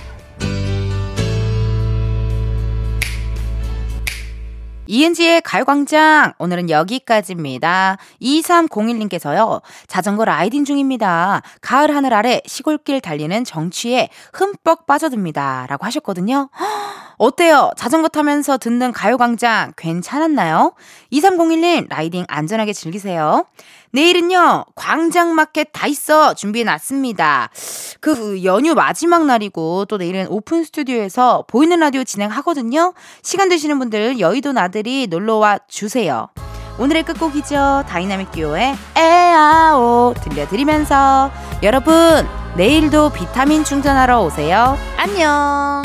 이은지의 4.91 5.39
가요광장 5.43 6.33
오늘은 6.37 6.69
여기까지입니다. 6.69 7.95
2301님께서요. 8.21 9.61
자전거 9.87 10.25
라이딩 10.25 10.65
중입니다. 10.65 11.41
가을 11.61 11.95
하늘 11.95 12.13
아래 12.13 12.41
시골길 12.45 12.99
달리는 12.99 13.45
정취에 13.45 14.09
흠뻑 14.33 14.85
빠져듭니다. 14.87 15.67
라고 15.69 15.85
하셨거든요. 15.85 16.49
어때요? 17.21 17.69
자전거 17.77 18.07
타면서 18.07 18.57
듣는 18.57 18.91
가요광장 18.91 19.73
괜찮았나요? 19.77 20.73
2301님 21.13 21.87
라이딩 21.87 22.25
안전하게 22.27 22.73
즐기세요. 22.73 23.45
내일은요, 23.91 24.65
광장마켓 24.73 25.69
다 25.71 25.85
있어 25.85 26.33
준비해 26.33 26.65
놨습니다. 26.65 27.51
그 27.99 28.43
연휴 28.43 28.73
마지막 28.73 29.27
날이고, 29.27 29.85
또 29.85 29.97
내일은 29.97 30.25
오픈 30.29 30.63
스튜디오에서 30.63 31.45
보이는 31.45 31.79
라디오 31.79 32.03
진행하거든요. 32.03 32.95
시간 33.21 33.49
되시는 33.49 33.77
분들 33.77 34.19
여의도 34.19 34.53
나들이 34.53 35.05
놀러와 35.07 35.59
주세요. 35.67 36.29
오늘의 36.79 37.03
끝곡이죠. 37.03 37.83
다이나믹 37.87 38.31
듀오의 38.31 38.75
AEAO 38.95 40.15
들려드리면서 40.23 41.29
여러분, 41.61 42.27
내일도 42.55 43.11
비타민 43.11 43.63
충전하러 43.63 44.23
오세요. 44.23 44.75
안녕! 44.97 45.83